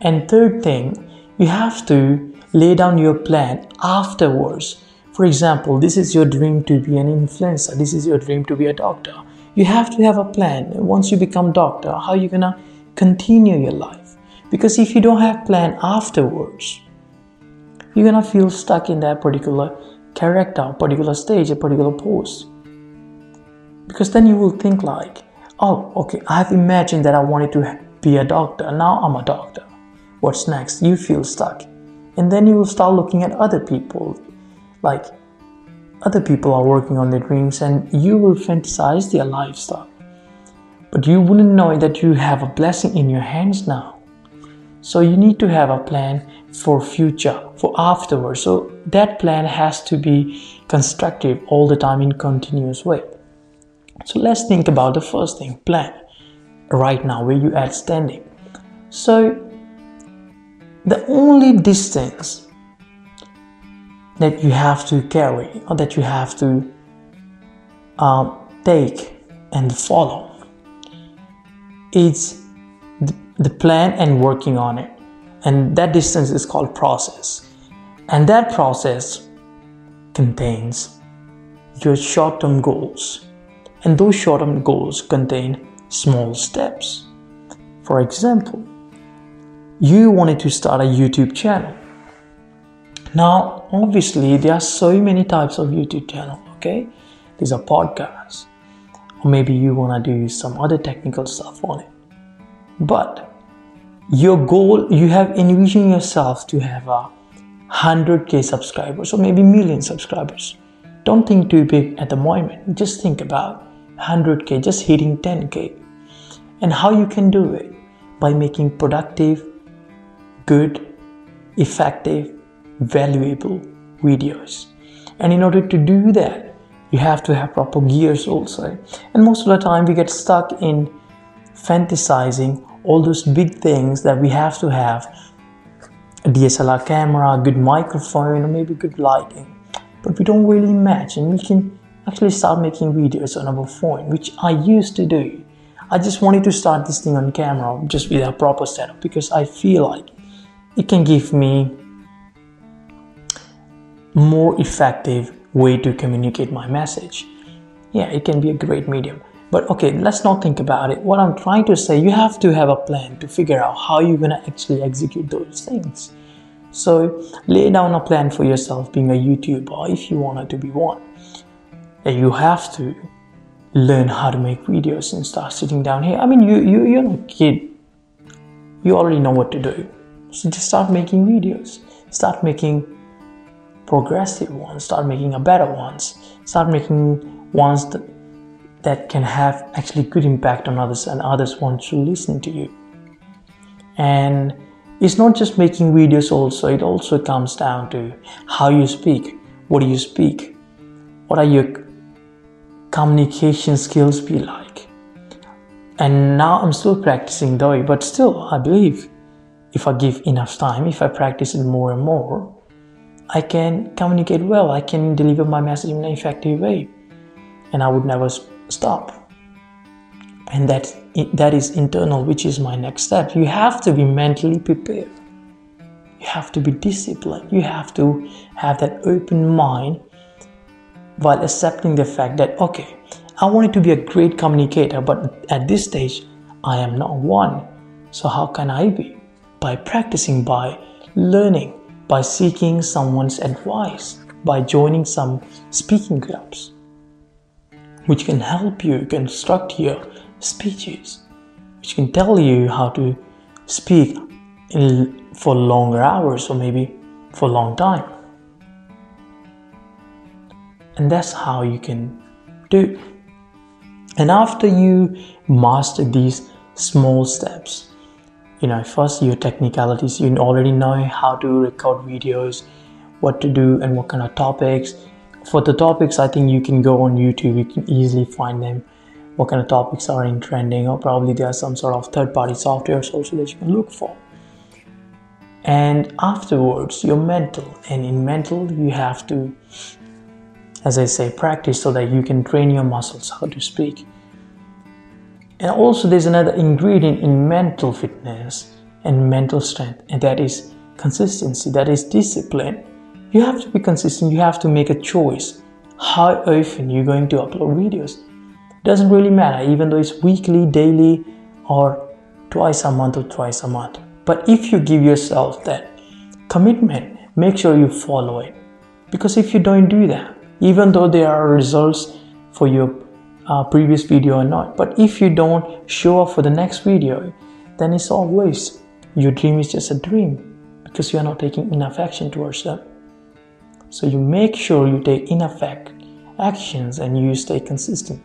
And 0.00 0.28
third 0.28 0.60
thing, 0.60 1.08
you 1.38 1.46
have 1.46 1.86
to 1.86 2.34
lay 2.52 2.74
down 2.74 2.98
your 2.98 3.14
plan 3.14 3.68
afterwards. 3.80 4.82
For 5.12 5.24
example, 5.24 5.78
this 5.78 5.96
is 5.96 6.16
your 6.16 6.24
dream 6.24 6.64
to 6.64 6.80
be 6.80 6.98
an 6.98 7.06
influencer. 7.06 7.78
This 7.78 7.94
is 7.94 8.08
your 8.08 8.18
dream 8.18 8.44
to 8.46 8.56
be 8.56 8.66
a 8.66 8.72
doctor. 8.72 9.14
You 9.54 9.64
have 9.66 9.88
to 9.96 10.02
have 10.02 10.18
a 10.18 10.24
plan. 10.24 10.72
Once 10.74 11.12
you 11.12 11.16
become 11.16 11.52
doctor, 11.52 11.92
how 11.92 12.14
you 12.14 12.28
gonna 12.28 12.58
continue 12.96 13.56
your 13.56 13.70
life? 13.70 14.16
Because 14.50 14.80
if 14.80 14.96
you 14.96 15.00
don't 15.00 15.20
have 15.20 15.46
plan 15.46 15.78
afterwards, 15.80 16.80
you're 17.94 18.04
gonna 18.04 18.20
feel 18.20 18.50
stuck 18.50 18.90
in 18.90 18.98
that 18.98 19.20
particular 19.20 19.76
character, 20.16 20.74
particular 20.76 21.14
stage, 21.14 21.50
a 21.52 21.56
particular 21.56 21.92
pose. 21.92 22.46
Because 23.88 24.10
then 24.12 24.26
you 24.26 24.36
will 24.36 24.56
think 24.56 24.82
like, 24.82 25.18
oh, 25.58 25.92
okay, 25.96 26.20
I've 26.28 26.52
imagined 26.52 27.04
that 27.04 27.14
I 27.14 27.20
wanted 27.20 27.52
to 27.52 27.80
be 28.00 28.18
a 28.18 28.24
doctor. 28.24 28.70
Now 28.70 29.00
I'm 29.00 29.16
a 29.16 29.24
doctor. 29.24 29.64
What's 30.20 30.46
next? 30.46 30.82
You 30.82 30.96
feel 30.96 31.24
stuck. 31.24 31.62
And 32.16 32.30
then 32.30 32.46
you 32.46 32.54
will 32.54 32.66
start 32.66 32.94
looking 32.94 33.22
at 33.22 33.32
other 33.32 33.60
people. 33.60 34.20
Like 34.82 35.06
other 36.02 36.20
people 36.20 36.54
are 36.54 36.64
working 36.64 36.98
on 36.98 37.10
their 37.10 37.20
dreams 37.20 37.62
and 37.62 37.92
you 37.92 38.16
will 38.16 38.34
fantasize 38.34 39.10
their 39.10 39.24
lifestyle. 39.24 39.90
But 40.90 41.06
you 41.06 41.20
wouldn't 41.20 41.50
know 41.50 41.76
that 41.76 42.02
you 42.02 42.12
have 42.12 42.42
a 42.42 42.46
blessing 42.46 42.96
in 42.96 43.10
your 43.10 43.20
hands 43.20 43.66
now 43.66 43.98
so 44.80 45.00
you 45.00 45.16
need 45.16 45.38
to 45.38 45.48
have 45.48 45.70
a 45.70 45.78
plan 45.78 46.26
for 46.52 46.80
future 46.80 47.36
for 47.56 47.74
afterwards 47.76 48.42
so 48.42 48.72
that 48.86 49.18
plan 49.18 49.44
has 49.44 49.82
to 49.82 49.96
be 49.96 50.42
constructive 50.68 51.42
all 51.48 51.66
the 51.66 51.76
time 51.76 52.00
in 52.00 52.12
continuous 52.12 52.84
way 52.84 53.02
so 54.08 54.18
let's 54.26 54.44
think 54.50 54.68
about 54.68 54.94
the 54.94 55.04
first 55.12 55.38
thing 55.38 55.56
plan 55.70 55.92
right 56.70 57.04
now 57.04 57.18
where 57.24 57.40
you 57.46 57.54
are 57.62 57.70
standing 57.70 58.22
so 58.90 59.14
the 60.92 61.04
only 61.06 61.52
distance 61.70 62.48
that 64.18 64.42
you 64.42 64.50
have 64.50 64.86
to 64.86 65.02
carry 65.08 65.62
or 65.68 65.76
that 65.76 65.96
you 65.96 66.02
have 66.02 66.36
to 66.38 66.48
um, 67.98 68.36
take 68.64 69.16
and 69.52 69.76
follow 69.76 70.46
is 71.92 72.44
the 73.38 73.50
plan 73.50 73.92
and 73.92 74.20
working 74.20 74.58
on 74.58 74.78
it. 74.78 74.90
And 75.44 75.76
that 75.76 75.92
distance 75.92 76.30
is 76.30 76.44
called 76.44 76.74
process. 76.74 77.48
And 78.08 78.28
that 78.28 78.52
process 78.52 79.28
contains 80.14 81.00
your 81.84 81.96
short 81.96 82.40
term 82.40 82.60
goals. 82.60 83.27
And 83.84 83.96
those 83.96 84.14
short 84.14 84.40
term 84.40 84.62
goals 84.62 85.02
contain 85.02 85.66
small 85.88 86.34
steps. 86.34 87.06
For 87.82 88.00
example, 88.00 88.66
you 89.80 90.10
wanted 90.10 90.40
to 90.40 90.50
start 90.50 90.80
a 90.80 90.84
YouTube 90.84 91.34
channel. 91.34 91.74
Now, 93.14 93.68
obviously, 93.72 94.36
there 94.36 94.54
are 94.54 94.60
so 94.60 95.00
many 95.00 95.24
types 95.24 95.58
of 95.58 95.68
YouTube 95.68 96.10
channel, 96.10 96.40
okay? 96.56 96.86
There's 97.38 97.52
a 97.52 97.58
podcast, 97.58 98.46
or 99.24 99.30
maybe 99.30 99.54
you 99.54 99.74
want 99.74 100.04
to 100.04 100.10
do 100.12 100.28
some 100.28 100.60
other 100.60 100.76
technical 100.76 101.24
stuff 101.24 101.64
on 101.64 101.80
it. 101.80 101.88
But 102.80 103.28
your 104.10 104.38
goal 104.46 104.90
you 104.90 105.06
have 105.08 105.30
envisioned 105.32 105.90
yourself 105.90 106.46
to 106.46 106.58
have 106.58 106.88
a 106.88 107.10
100k 107.70 108.42
subscribers 108.42 109.12
or 109.12 109.18
maybe 109.18 109.42
million 109.42 109.82
subscribers 109.82 110.56
don't 111.04 111.28
think 111.28 111.50
too 111.50 111.62
big 111.62 111.98
at 111.98 112.08
the 112.08 112.16
moment 112.16 112.74
just 112.74 113.02
think 113.02 113.20
about 113.20 113.67
100k 113.98 114.62
just 114.62 114.82
hitting 114.82 115.18
10k 115.18 115.74
and 116.60 116.72
how 116.72 116.90
you 116.90 117.06
can 117.06 117.30
do 117.30 117.54
it? 117.54 117.72
By 118.20 118.32
making 118.34 118.76
productive 118.78 119.46
good 120.46 120.96
effective 121.56 122.34
valuable 122.80 123.60
videos. 124.02 124.66
And 125.20 125.32
in 125.32 125.42
order 125.42 125.66
to 125.66 125.78
do 125.78 126.12
that 126.12 126.48
you 126.90 126.98
have 126.98 127.22
to 127.24 127.34
have 127.34 127.52
proper 127.52 127.80
gears 127.80 128.26
also. 128.26 128.78
And 129.14 129.24
most 129.24 129.46
of 129.46 129.48
the 129.48 129.58
time 129.58 129.84
we 129.84 129.94
get 129.94 130.10
stuck 130.10 130.52
in 130.62 130.88
fantasizing 131.54 132.64
all 132.84 133.02
those 133.02 133.22
big 133.22 133.56
things 133.56 134.02
that 134.02 134.18
we 134.18 134.28
have 134.30 134.58
to 134.60 134.68
have. 134.70 135.06
A 136.24 136.30
DSLR 136.30 136.84
camera, 136.86 137.32
a 137.32 137.42
good 137.42 137.56
microphone, 137.56 138.42
or 138.42 138.48
maybe 138.48 138.74
good 138.74 138.98
lighting. 138.98 139.54
But 140.02 140.18
we 140.18 140.24
don't 140.24 140.46
really 140.46 140.70
imagine. 140.70 141.30
We 141.30 141.38
can 141.38 141.77
actually 142.08 142.30
start 142.30 142.60
making 142.60 142.94
videos 142.94 143.36
on 143.36 143.46
our 143.46 143.66
phone, 143.66 144.08
which 144.08 144.32
I 144.42 144.50
used 144.50 144.96
to 144.96 145.06
do. 145.06 145.44
I 145.90 145.98
just 145.98 146.22
wanted 146.22 146.42
to 146.44 146.52
start 146.52 146.86
this 146.86 147.02
thing 147.02 147.16
on 147.16 147.32
camera 147.32 147.80
just 147.86 148.10
with 148.10 148.26
a 148.26 148.32
proper 148.32 148.66
setup 148.66 149.00
because 149.00 149.30
I 149.30 149.44
feel 149.44 149.88
like 149.88 150.08
it 150.76 150.88
can 150.88 151.04
give 151.04 151.32
me 151.32 151.70
more 154.14 154.58
effective 154.60 155.32
way 155.52 155.76
to 155.76 155.92
communicate 155.94 156.50
my 156.50 156.66
message. 156.66 157.26
Yeah, 157.92 158.06
it 158.06 158.24
can 158.24 158.40
be 158.40 158.50
a 158.50 158.54
great 158.54 158.88
medium. 158.88 159.22
But 159.50 159.68
okay, 159.70 159.92
let's 159.92 160.24
not 160.24 160.42
think 160.42 160.60
about 160.60 160.90
it. 160.90 160.98
What 160.98 161.18
I'm 161.18 161.36
trying 161.36 161.64
to 161.66 161.76
say, 161.76 161.98
you 161.98 162.10
have 162.10 162.38
to 162.40 162.52
have 162.52 162.68
a 162.68 162.76
plan 162.76 163.18
to 163.20 163.28
figure 163.28 163.62
out 163.62 163.76
how 163.78 164.00
you're 164.00 164.18
gonna 164.18 164.42
actually 164.46 164.82
execute 164.82 165.30
those 165.30 165.64
things. 165.64 166.12
So 166.70 167.22
lay 167.46 167.70
down 167.70 167.94
a 167.94 168.00
plan 168.00 168.30
for 168.30 168.44
yourself 168.44 168.92
being 168.92 169.10
a 169.10 169.14
YouTuber 169.14 169.90
if 169.90 170.10
you 170.10 170.18
wanted 170.18 170.50
to 170.50 170.58
be 170.58 170.70
one. 170.70 171.07
And 172.08 172.18
you 172.18 172.32
have 172.32 172.74
to 172.76 172.94
learn 173.74 174.08
how 174.08 174.30
to 174.30 174.38
make 174.38 174.64
videos 174.64 175.12
and 175.12 175.24
start 175.24 175.52
sitting 175.52 175.82
down 175.84 176.02
here. 176.02 176.18
I 176.18 176.26
mean 176.26 176.40
you 176.40 176.56
you 176.72 176.84
you're 176.86 177.14
a 177.14 177.18
kid. 177.28 177.68
You 178.82 178.96
already 178.96 179.20
know 179.20 179.30
what 179.30 179.52
to 179.52 179.62
do. 179.62 179.86
So 180.30 180.50
just 180.50 180.66
start 180.66 180.90
making 180.90 181.26
videos. 181.26 181.80
Start 182.10 182.42
making 182.42 182.86
progressive 183.88 184.50
ones 184.54 184.84
start 184.84 185.06
making 185.06 185.32
a 185.34 185.40
better 185.40 185.64
ones 185.64 186.18
start 186.44 186.68
making 186.68 187.02
ones 187.52 187.88
that, 187.88 188.02
that 188.82 189.08
can 189.08 189.22
have 189.22 189.62
actually 189.74 190.02
good 190.02 190.26
impact 190.26 190.68
on 190.68 190.78
others 190.78 191.06
and 191.06 191.22
others 191.22 191.56
want 191.56 191.82
to 191.82 191.96
listen 191.96 192.38
to 192.38 192.50
you 192.50 192.68
and 193.96 194.54
it's 195.00 195.16
not 195.16 195.34
just 195.34 195.56
making 195.56 195.94
videos 195.94 196.30
also 196.30 196.68
it 196.68 196.82
also 196.82 197.18
comes 197.18 197.56
down 197.56 197.88
to 197.88 198.12
how 198.46 198.68
you 198.68 198.86
speak 198.86 199.34
what 199.68 199.80
do 199.80 199.86
you 199.86 199.96
speak 199.98 200.54
what 201.28 201.38
are 201.38 201.46
your 201.56 201.87
communication 202.98 203.76
skills 203.86 204.20
be 204.20 204.38
like 204.38 204.86
and 205.98 206.36
now 206.44 206.54
i'm 206.62 206.72
still 206.72 207.00
practicing 207.08 207.56
though 207.58 207.82
but 207.82 208.02
still 208.12 208.34
i 208.54 208.58
believe 208.58 209.08
if 209.72 209.86
i 209.86 209.92
give 210.04 210.22
enough 210.26 210.58
time 210.58 210.86
if 210.94 211.02
i 211.02 211.08
practice 211.08 211.54
it 211.54 211.64
more 211.64 211.92
and 211.92 212.02
more 212.12 212.36
I 213.30 213.42
can 213.42 213.94
communicate 213.94 214.40
well, 214.40 214.70
I 214.70 214.80
can 214.80 215.14
deliver 215.14 215.44
my 215.44 215.60
message 215.60 215.90
in 215.90 216.02
an 216.02 216.10
effective 216.10 216.60
way, 216.60 216.88
and 217.72 217.82
I 217.82 217.88
would 217.88 218.06
never 218.06 218.28
stop. 218.68 219.30
And 220.50 220.66
that 220.68 220.96
that 221.34 221.52
is 221.52 221.70
internal, 221.76 222.24
which 222.24 222.46
is 222.46 222.58
my 222.58 222.74
next 222.74 223.02
step. 223.02 223.34
You 223.34 223.44
have 223.44 223.82
to 223.82 223.92
be 223.92 224.02
mentally 224.02 224.58
prepared. 224.58 225.10
You 226.20 226.26
have 226.26 226.50
to 226.52 226.60
be 226.60 226.70
disciplined. 226.70 227.52
You 227.52 227.60
have 227.60 227.92
to 227.94 228.26
have 228.56 228.78
that 228.80 229.02
open 229.04 229.46
mind 229.46 230.00
while 231.18 231.42
accepting 231.42 231.94
the 231.94 232.04
fact 232.04 232.36
that 232.38 232.58
okay, 232.60 232.96
I 233.40 233.46
wanted 233.46 233.72
to 233.74 233.80
be 233.80 233.92
a 233.92 233.96
great 233.96 234.36
communicator, 234.36 235.00
but 235.00 235.44
at 235.50 235.68
this 235.68 235.84
stage, 235.84 236.26
I 236.64 236.78
am 236.78 236.98
not 236.98 237.16
one. 237.16 237.66
So 238.10 238.28
how 238.28 238.46
can 238.46 238.70
I 238.70 238.88
be? 238.88 239.16
By 239.60 239.76
practicing, 239.76 240.42
by 240.42 240.78
learning, 241.14 241.74
by 242.08 242.22
seeking 242.22 242.82
someone's 242.82 243.38
advice, 243.38 244.18
by 244.44 244.60
joining 244.60 245.04
some 245.04 245.40
speaking 245.70 246.20
clubs, 246.20 246.72
which 248.06 248.24
can 248.24 248.40
help 248.40 248.84
you 248.84 249.06
construct 249.06 249.78
your 249.78 250.04
speeches, 250.40 251.22
which 251.78 251.94
can 251.94 252.10
tell 252.12 252.38
you 252.38 252.68
how 252.68 252.88
to 252.90 253.16
speak 253.66 254.16
in, 254.70 255.32
for 255.34 255.54
longer 255.54 256.02
hours 256.02 256.48
or 256.50 256.56
maybe 256.56 256.96
for 257.32 257.48
a 257.48 257.52
long 257.52 257.76
time. 257.76 258.17
And 260.98 261.10
that's 261.10 261.32
how 261.32 261.62
you 261.62 261.78
can 261.78 262.20
do. 262.70 262.98
And 264.16 264.32
after 264.32 264.66
you 264.66 265.16
master 265.46 266.04
these 266.04 266.50
small 266.74 267.24
steps, 267.24 267.88
you 268.60 268.66
know 268.66 268.82
first 268.82 269.22
your 269.22 269.36
technicalities. 269.36 270.20
You 270.20 270.36
already 270.36 270.72
know 270.72 271.04
how 271.04 271.36
to 271.36 271.48
record 271.60 272.04
videos 272.04 272.64
what 273.20 273.40
to 273.40 273.48
do 273.48 273.80
and 273.80 273.96
what 273.96 274.08
kind 274.08 274.22
of 274.22 274.34
topics. 274.34 274.94
For 275.50 275.62
the 275.62 275.72
topics 275.72 276.18
i 276.18 276.26
think 276.28 276.50
you 276.50 276.60
can 276.60 276.82
go 276.82 277.02
on 277.02 277.16
youtube. 277.16 277.56
You 277.56 277.64
can 277.64 277.88
easily 277.88 278.24
find 278.24 278.62
them 278.62 278.84
what 279.36 279.48
kind 279.48 279.62
of 279.62 279.68
topics 279.68 280.08
are 280.08 280.24
in 280.24 280.40
trending 280.40 280.88
or 280.88 280.98
probably 280.98 281.32
there 281.32 281.46
are 281.46 281.52
some 281.52 281.76
sort 281.76 281.94
of 281.94 282.12
third 282.12 282.34
party 282.34 282.54
softwares 282.54 283.14
also 283.14 283.36
that 283.36 283.52
you 283.52 283.58
can 283.58 283.72
look 283.72 283.92
for. 283.92 284.16
And 285.64 286.12
afterwards 286.18 287.04
your 287.04 287.16
mental. 287.16 287.72
And 287.88 288.04
in 288.04 288.24
mental 288.24 288.72
you 288.72 288.90
have 288.90 289.26
to 289.28 289.54
as 290.84 290.98
i 290.98 291.04
say 291.04 291.30
practice 291.30 291.80
so 291.80 291.92
that 291.92 292.10
you 292.10 292.22
can 292.22 292.42
train 292.44 292.70
your 292.70 292.84
muscles 292.84 293.30
how 293.30 293.46
to 293.46 293.60
speak 293.60 294.06
and 295.60 295.70
also, 295.72 296.06
there's 296.06 296.26
another 296.26 296.52
ingredient 296.52 297.20
in 297.20 297.48
mental 297.48 297.92
fitness 297.92 298.76
and 299.02 299.28
mental 299.28 299.60
strength, 299.60 300.02
and 300.08 300.20
that 300.22 300.38
is 300.38 300.72
consistency, 300.96 301.70
that 301.70 301.88
is 301.88 302.04
discipline. 302.04 302.84
You 303.32 303.40
have 303.40 303.60
to 303.62 303.68
be 303.68 303.80
consistent, 303.80 304.32
you 304.32 304.38
have 304.38 304.60
to 304.60 304.68
make 304.68 304.90
a 304.90 305.00
choice 305.00 305.62
how 306.00 306.44
often 306.44 306.90
you're 306.90 307.04
going 307.04 307.28
to 307.30 307.36
upload 307.36 307.74
videos. 307.74 308.18
It 308.70 308.84
doesn't 308.84 309.10
really 309.10 309.30
matter, 309.30 309.68
even 309.68 309.90
though 309.90 309.98
it's 309.98 310.22
weekly, 310.22 310.64
daily, 310.64 311.24
or 311.68 312.08
twice 312.50 312.84
a 312.84 312.92
month 312.92 313.16
or 313.16 313.24
twice 313.24 313.64
a 313.64 313.68
month. 313.68 313.98
But 314.24 314.48
if 314.48 314.70
you 314.70 314.78
give 314.78 315.02
yourself 315.02 315.64
that 315.64 315.90
commitment, 316.48 317.18
make 317.36 317.58
sure 317.58 317.76
you 317.76 317.88
follow 317.88 318.38
it. 318.38 318.54
Because 319.10 319.36
if 319.36 319.52
you 319.52 319.58
don't 319.58 319.88
do 319.88 320.06
that, 320.06 320.37
even 320.60 320.92
though 320.92 321.08
there 321.08 321.28
are 321.28 321.48
results 321.48 322.16
for 322.52 322.66
your 322.66 322.94
uh, 323.46 323.64
previous 323.64 324.02
video 324.04 324.36
or 324.36 324.44
not. 324.44 324.76
But 324.76 324.98
if 324.98 325.20
you 325.20 325.30
don't 325.30 325.88
show 325.90 326.22
up 326.22 326.34
for 326.34 326.42
the 326.42 326.50
next 326.50 326.80
video, 326.80 327.32
then 327.78 327.92
it's 327.92 328.10
all 328.10 328.28
waste. 328.28 328.80
Your 329.14 329.32
dream 329.32 329.58
is 329.58 329.72
just 329.72 329.90
a 329.90 329.98
dream 329.98 330.80
because 330.84 331.12
you 331.12 331.18
are 331.18 331.22
not 331.22 331.38
taking 331.38 331.72
enough 331.72 331.98
action 331.98 332.30
towards 332.30 332.62
them. 332.62 332.80
So 333.90 334.06
you 334.06 334.18
make 334.18 334.54
sure 334.54 334.86
you 334.86 335.02
take 335.02 335.30
enough 335.30 335.62
act, 335.62 335.92
actions 336.38 336.98
and 336.98 337.18
you 337.18 337.34
stay 337.34 337.60
consistent. 337.60 338.22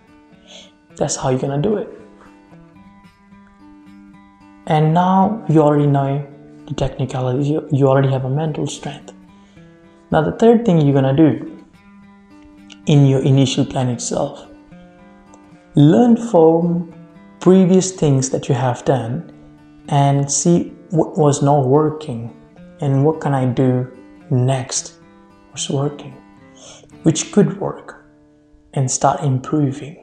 That's 0.98 1.16
how 1.16 1.30
you're 1.30 1.40
gonna 1.40 1.62
do 1.62 1.78
it. 1.78 1.90
And 4.68 4.94
now 4.94 5.44
you 5.50 5.62
already 5.62 5.88
know 5.88 6.26
the 6.68 6.74
technicalities, 6.74 7.50
you, 7.50 7.68
you 7.72 7.88
already 7.88 8.10
have 8.10 8.26
a 8.26 8.30
mental 8.30 8.68
strength. 8.68 9.14
Now, 10.12 10.22
the 10.22 10.32
third 10.34 10.66
thing 10.66 10.80
you're 10.80 10.94
gonna 10.94 11.16
do 11.16 11.53
in 12.86 13.06
your 13.06 13.22
initial 13.22 13.66
plan 13.66 13.90
itself. 13.90 14.48
Learn 15.76 16.18
from 16.18 16.94
previous 17.40 17.92
things 17.92 18.30
that 18.30 18.48
you 18.48 18.56
have 18.56 18.86
done 18.86 19.32
and 19.90 20.32
see 20.32 20.74
what 20.90 21.18
was 21.18 21.42
not 21.42 21.66
working 21.66 22.36
and 22.82 23.04
what 23.06 23.22
can 23.22 23.34
I 23.34 23.46
do 23.46 23.92
next 24.30 25.00
was 25.52 25.70
working, 25.70 26.14
which 27.04 27.32
could 27.32 27.60
work, 27.60 28.06
and 28.74 28.90
start 28.90 29.22
improving 29.22 30.03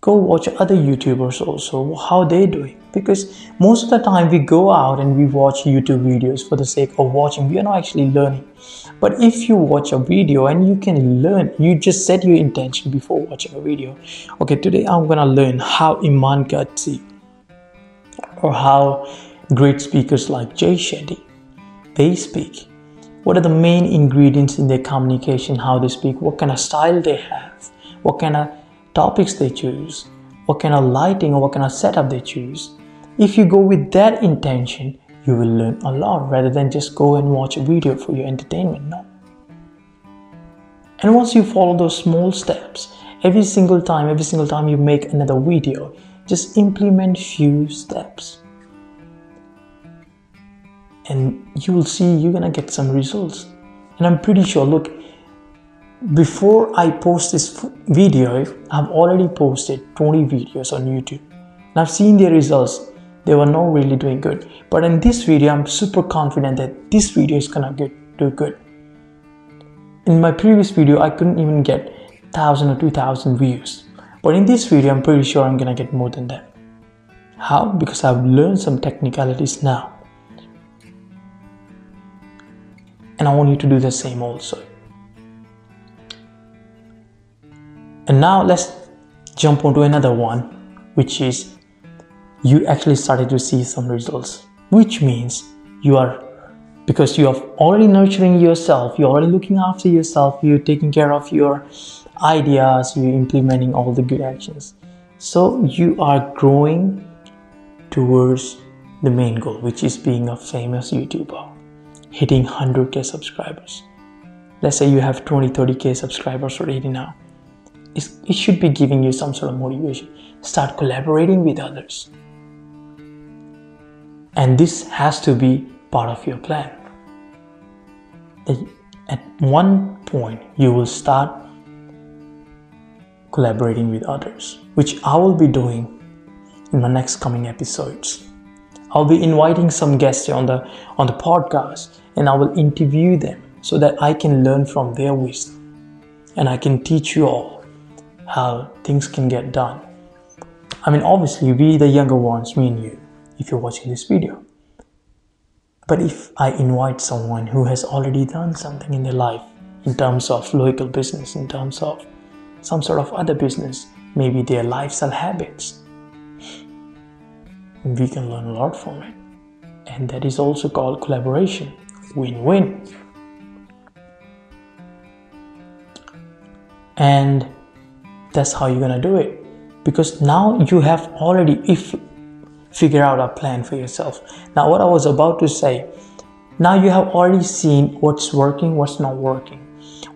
go 0.00 0.14
watch 0.14 0.48
other 0.48 0.76
youtubers 0.76 1.40
also 1.40 1.94
how 1.96 2.24
they 2.24 2.46
do 2.46 2.64
it. 2.64 2.76
because 2.92 3.22
most 3.58 3.84
of 3.84 3.90
the 3.90 3.98
time 3.98 4.30
we 4.30 4.38
go 4.38 4.70
out 4.72 5.00
and 5.00 5.16
we 5.16 5.24
watch 5.26 5.62
youtube 5.64 6.04
videos 6.10 6.48
for 6.48 6.56
the 6.56 6.64
sake 6.64 6.92
of 6.98 7.12
watching. 7.12 7.48
We 7.50 7.58
are 7.58 7.62
not 7.62 7.78
actually 7.78 8.06
learning. 8.10 8.44
But 9.00 9.22
if 9.22 9.48
you 9.48 9.56
watch 9.56 9.92
a 9.92 9.98
video 9.98 10.46
and 10.46 10.66
you 10.68 10.76
can 10.76 11.22
learn 11.22 11.52
you 11.58 11.74
just 11.78 12.06
set 12.06 12.24
your 12.24 12.36
intention 12.36 12.90
before 12.90 13.20
watching 13.26 13.54
a 13.54 13.60
video. 13.60 13.96
Okay 14.40 14.56
today 14.56 14.84
i'm 14.86 15.06
gonna 15.06 15.26
learn 15.26 15.58
how 15.58 15.90
iman 16.10 16.44
Gadzhi 16.44 17.00
or 18.42 18.52
how 18.52 18.82
great 19.54 19.80
speakers 19.80 20.30
like 20.30 20.54
jay 20.56 20.74
shetty 20.74 21.20
they 21.94 22.14
speak. 22.14 22.66
What 23.24 23.36
are 23.36 23.40
the 23.40 23.48
main 23.48 23.84
ingredients 23.84 24.58
in 24.58 24.68
their 24.68 24.78
communication 24.78 25.56
how 25.56 25.78
they 25.78 25.88
speak 25.88 26.20
what 26.20 26.38
kind 26.38 26.52
of 26.52 26.58
style 26.60 27.02
they 27.02 27.16
have 27.16 27.70
what 28.02 28.18
kind 28.20 28.36
of 28.36 28.57
topics 28.98 29.34
they 29.34 29.48
choose, 29.48 30.06
what 30.46 30.58
kind 30.58 30.74
of 30.74 30.82
lighting 30.82 31.32
or 31.32 31.40
what 31.40 31.52
kind 31.52 31.64
of 31.64 31.70
setup 31.70 32.10
they 32.10 32.20
choose. 32.20 32.70
If 33.16 33.38
you 33.38 33.44
go 33.44 33.58
with 33.58 33.92
that 33.92 34.24
intention, 34.24 34.98
you 35.24 35.36
will 35.36 35.56
learn 35.56 35.80
a 35.82 35.92
lot 35.92 36.28
rather 36.28 36.50
than 36.50 36.68
just 36.68 36.96
go 36.96 37.14
and 37.14 37.30
watch 37.30 37.56
a 37.56 37.62
video 37.62 37.94
for 37.96 38.16
your 38.16 38.26
entertainment. 38.26 38.86
No. 38.86 39.06
And 40.98 41.14
once 41.14 41.32
you 41.32 41.44
follow 41.44 41.76
those 41.76 41.96
small 41.96 42.32
steps, 42.32 42.92
every 43.22 43.44
single 43.44 43.80
time, 43.80 44.08
every 44.08 44.24
single 44.24 44.48
time 44.48 44.68
you 44.68 44.76
make 44.76 45.12
another 45.12 45.38
video, 45.38 45.94
just 46.26 46.58
implement 46.58 47.16
few 47.18 47.68
steps. 47.68 48.42
And 51.08 51.46
you 51.54 51.72
will 51.72 51.84
see 51.84 52.16
you're 52.16 52.32
gonna 52.32 52.50
get 52.50 52.68
some 52.68 52.90
results. 52.90 53.46
And 53.98 54.08
I'm 54.08 54.18
pretty 54.18 54.42
sure, 54.42 54.66
look, 54.66 54.90
before 56.14 56.70
I 56.78 56.90
post 56.90 57.32
this 57.32 57.66
video, 57.88 58.42
I've 58.70 58.88
already 58.88 59.26
posted 59.26 59.96
20 59.96 60.24
videos 60.26 60.72
on 60.72 60.86
YouTube 60.86 61.20
and 61.32 61.76
I've 61.76 61.90
seen 61.90 62.16
the 62.16 62.30
results. 62.30 62.92
They 63.24 63.34
were 63.34 63.46
not 63.46 63.72
really 63.72 63.96
doing 63.96 64.20
good. 64.20 64.48
But 64.70 64.84
in 64.84 65.00
this 65.00 65.24
video, 65.24 65.52
I'm 65.52 65.66
super 65.66 66.02
confident 66.02 66.56
that 66.58 66.90
this 66.90 67.10
video 67.10 67.36
is 67.36 67.48
gonna 67.48 67.72
get, 67.72 67.90
do 68.16 68.30
good. 68.30 68.56
In 70.06 70.20
my 70.20 70.30
previous 70.30 70.70
video, 70.70 71.00
I 71.00 71.10
couldn't 71.10 71.38
even 71.38 71.62
get 71.62 71.92
1000 72.30 72.70
or 72.70 72.78
2000 72.78 73.36
views. 73.36 73.84
But 74.22 74.36
in 74.36 74.46
this 74.46 74.66
video, 74.66 74.92
I'm 74.92 75.02
pretty 75.02 75.24
sure 75.24 75.44
I'm 75.44 75.56
gonna 75.56 75.74
get 75.74 75.92
more 75.92 76.10
than 76.10 76.28
that. 76.28 76.54
How? 77.38 77.66
Because 77.66 78.04
I've 78.04 78.24
learned 78.24 78.60
some 78.60 78.80
technicalities 78.80 79.62
now. 79.64 79.92
And 83.18 83.26
I 83.26 83.34
want 83.34 83.50
you 83.50 83.56
to 83.56 83.66
do 83.68 83.80
the 83.80 83.90
same 83.90 84.22
also. 84.22 84.62
And 88.08 88.22
now 88.22 88.42
let's 88.42 88.72
jump 89.36 89.66
onto 89.66 89.82
another 89.82 90.14
one, 90.14 90.40
which 90.94 91.20
is 91.20 91.58
you 92.42 92.64
actually 92.64 92.96
started 92.96 93.28
to 93.28 93.38
see 93.38 93.62
some 93.62 93.86
results, 93.86 94.46
which 94.70 95.02
means 95.02 95.44
you 95.82 95.98
are 95.98 96.24
because 96.86 97.18
you 97.18 97.28
are 97.28 97.36
already 97.60 97.86
nurturing 97.86 98.40
yourself, 98.40 98.98
you're 98.98 99.10
already 99.10 99.26
looking 99.26 99.58
after 99.58 99.88
yourself, 99.88 100.40
you're 100.42 100.58
taking 100.58 100.90
care 100.90 101.12
of 101.12 101.30
your 101.30 101.66
ideas, 102.22 102.96
you're 102.96 103.12
implementing 103.12 103.74
all 103.74 103.92
the 103.92 104.00
good 104.00 104.22
actions. 104.22 104.72
So 105.18 105.62
you 105.64 106.00
are 106.00 106.32
growing 106.34 107.06
towards 107.90 108.56
the 109.02 109.10
main 109.10 109.34
goal, 109.34 109.60
which 109.60 109.84
is 109.84 109.98
being 109.98 110.30
a 110.30 110.36
famous 110.36 110.92
YouTuber, 110.92 111.52
hitting 112.10 112.46
100k 112.46 113.04
subscribers. 113.04 113.82
let's 114.62 114.78
say 114.78 114.86
you 114.90 115.00
have 115.00 115.24
20 115.24 115.50
30k 115.50 115.94
subscribers 115.94 116.58
already 116.60 116.88
now 116.88 117.14
it 117.94 118.34
should 118.34 118.60
be 118.60 118.68
giving 118.68 119.02
you 119.02 119.12
some 119.12 119.34
sort 119.34 119.52
of 119.52 119.58
motivation. 119.58 120.08
Start 120.40 120.76
collaborating 120.76 121.44
with 121.44 121.58
others. 121.58 122.10
And 124.36 124.56
this 124.56 124.86
has 124.88 125.20
to 125.22 125.34
be 125.34 125.66
part 125.90 126.08
of 126.10 126.26
your 126.26 126.36
plan. 126.36 126.70
At 129.08 129.20
one 129.40 129.96
point 130.04 130.42
you 130.56 130.72
will 130.72 130.86
start 130.86 131.30
collaborating 133.32 133.90
with 133.90 134.02
others 134.04 134.58
which 134.74 135.02
i 135.04 135.14
will 135.14 135.34
be 135.34 135.46
doing 135.46 135.84
in 136.72 136.80
my 136.80 136.88
next 136.88 137.16
coming 137.16 137.46
episodes. 137.46 138.26
I'll 138.92 139.04
be 139.04 139.22
inviting 139.22 139.70
some 139.70 139.98
guests 139.98 140.28
on 140.28 140.46
the 140.46 140.66
on 140.96 141.06
the 141.06 141.12
podcast 141.12 142.00
and 142.16 142.28
i 142.28 142.34
will 142.34 142.56
interview 142.58 143.18
them 143.18 143.42
so 143.60 143.78
that 143.78 144.00
I 144.02 144.14
can 144.14 144.44
learn 144.44 144.64
from 144.64 144.94
their 144.94 145.14
wisdom 145.14 145.56
and 146.36 146.48
I 146.48 146.56
can 146.56 146.82
teach 146.82 147.16
you 147.16 147.26
all 147.26 147.57
how 148.28 148.70
things 148.84 149.08
can 149.08 149.28
get 149.28 149.52
done. 149.52 149.80
I 150.84 150.90
mean, 150.90 151.02
obviously, 151.02 151.52
we, 151.52 151.76
the 151.76 151.88
younger 151.88 152.14
ones, 152.14 152.56
me 152.56 152.68
and 152.68 152.82
you, 152.82 153.00
if 153.38 153.50
you're 153.50 153.60
watching 153.60 153.90
this 153.90 154.04
video. 154.04 154.44
But 155.86 156.02
if 156.02 156.32
I 156.36 156.50
invite 156.52 157.00
someone 157.00 157.46
who 157.46 157.64
has 157.64 157.84
already 157.84 158.26
done 158.26 158.54
something 158.54 158.92
in 158.92 159.02
their 159.02 159.12
life 159.12 159.42
in 159.84 159.94
terms 159.94 160.30
of 160.30 160.52
local 160.52 160.86
business, 160.86 161.34
in 161.34 161.48
terms 161.48 161.82
of 161.82 162.06
some 162.60 162.82
sort 162.82 163.00
of 163.00 163.12
other 163.12 163.34
business, 163.34 163.86
maybe 164.14 164.42
their 164.42 164.62
lifestyle 164.62 165.10
habits, 165.10 165.80
we 167.84 168.06
can 168.08 168.28
learn 168.28 168.44
a 168.44 168.52
lot 168.52 168.76
from 168.76 169.02
it. 169.02 169.14
And 169.86 170.08
that 170.10 170.24
is 170.24 170.38
also 170.38 170.68
called 170.68 171.00
collaboration 171.00 171.72
win 172.14 172.44
win. 172.44 172.82
and 176.98 177.46
that's 178.38 178.52
how 178.52 178.66
you're 178.68 178.80
gonna 178.80 179.00
do 179.00 179.16
it. 179.16 179.44
Because 179.84 180.20
now 180.20 180.60
you 180.70 180.80
have 180.80 181.06
already 181.26 181.60
if 181.64 181.94
figure 182.70 183.02
out 183.02 183.18
a 183.18 183.28
plan 183.28 183.64
for 183.64 183.76
yourself. 183.76 184.20
Now 184.54 184.70
what 184.70 184.80
i 184.80 184.84
was 184.84 185.06
about 185.06 185.40
to 185.40 185.48
say 185.48 185.72
now 186.58 186.74
you 186.82 186.90
have 186.90 187.08
already 187.08 187.42
seen 187.42 187.88
what's 188.00 188.32
working 188.32 188.76
what's 188.76 189.00
not 189.00 189.16
working. 189.16 189.60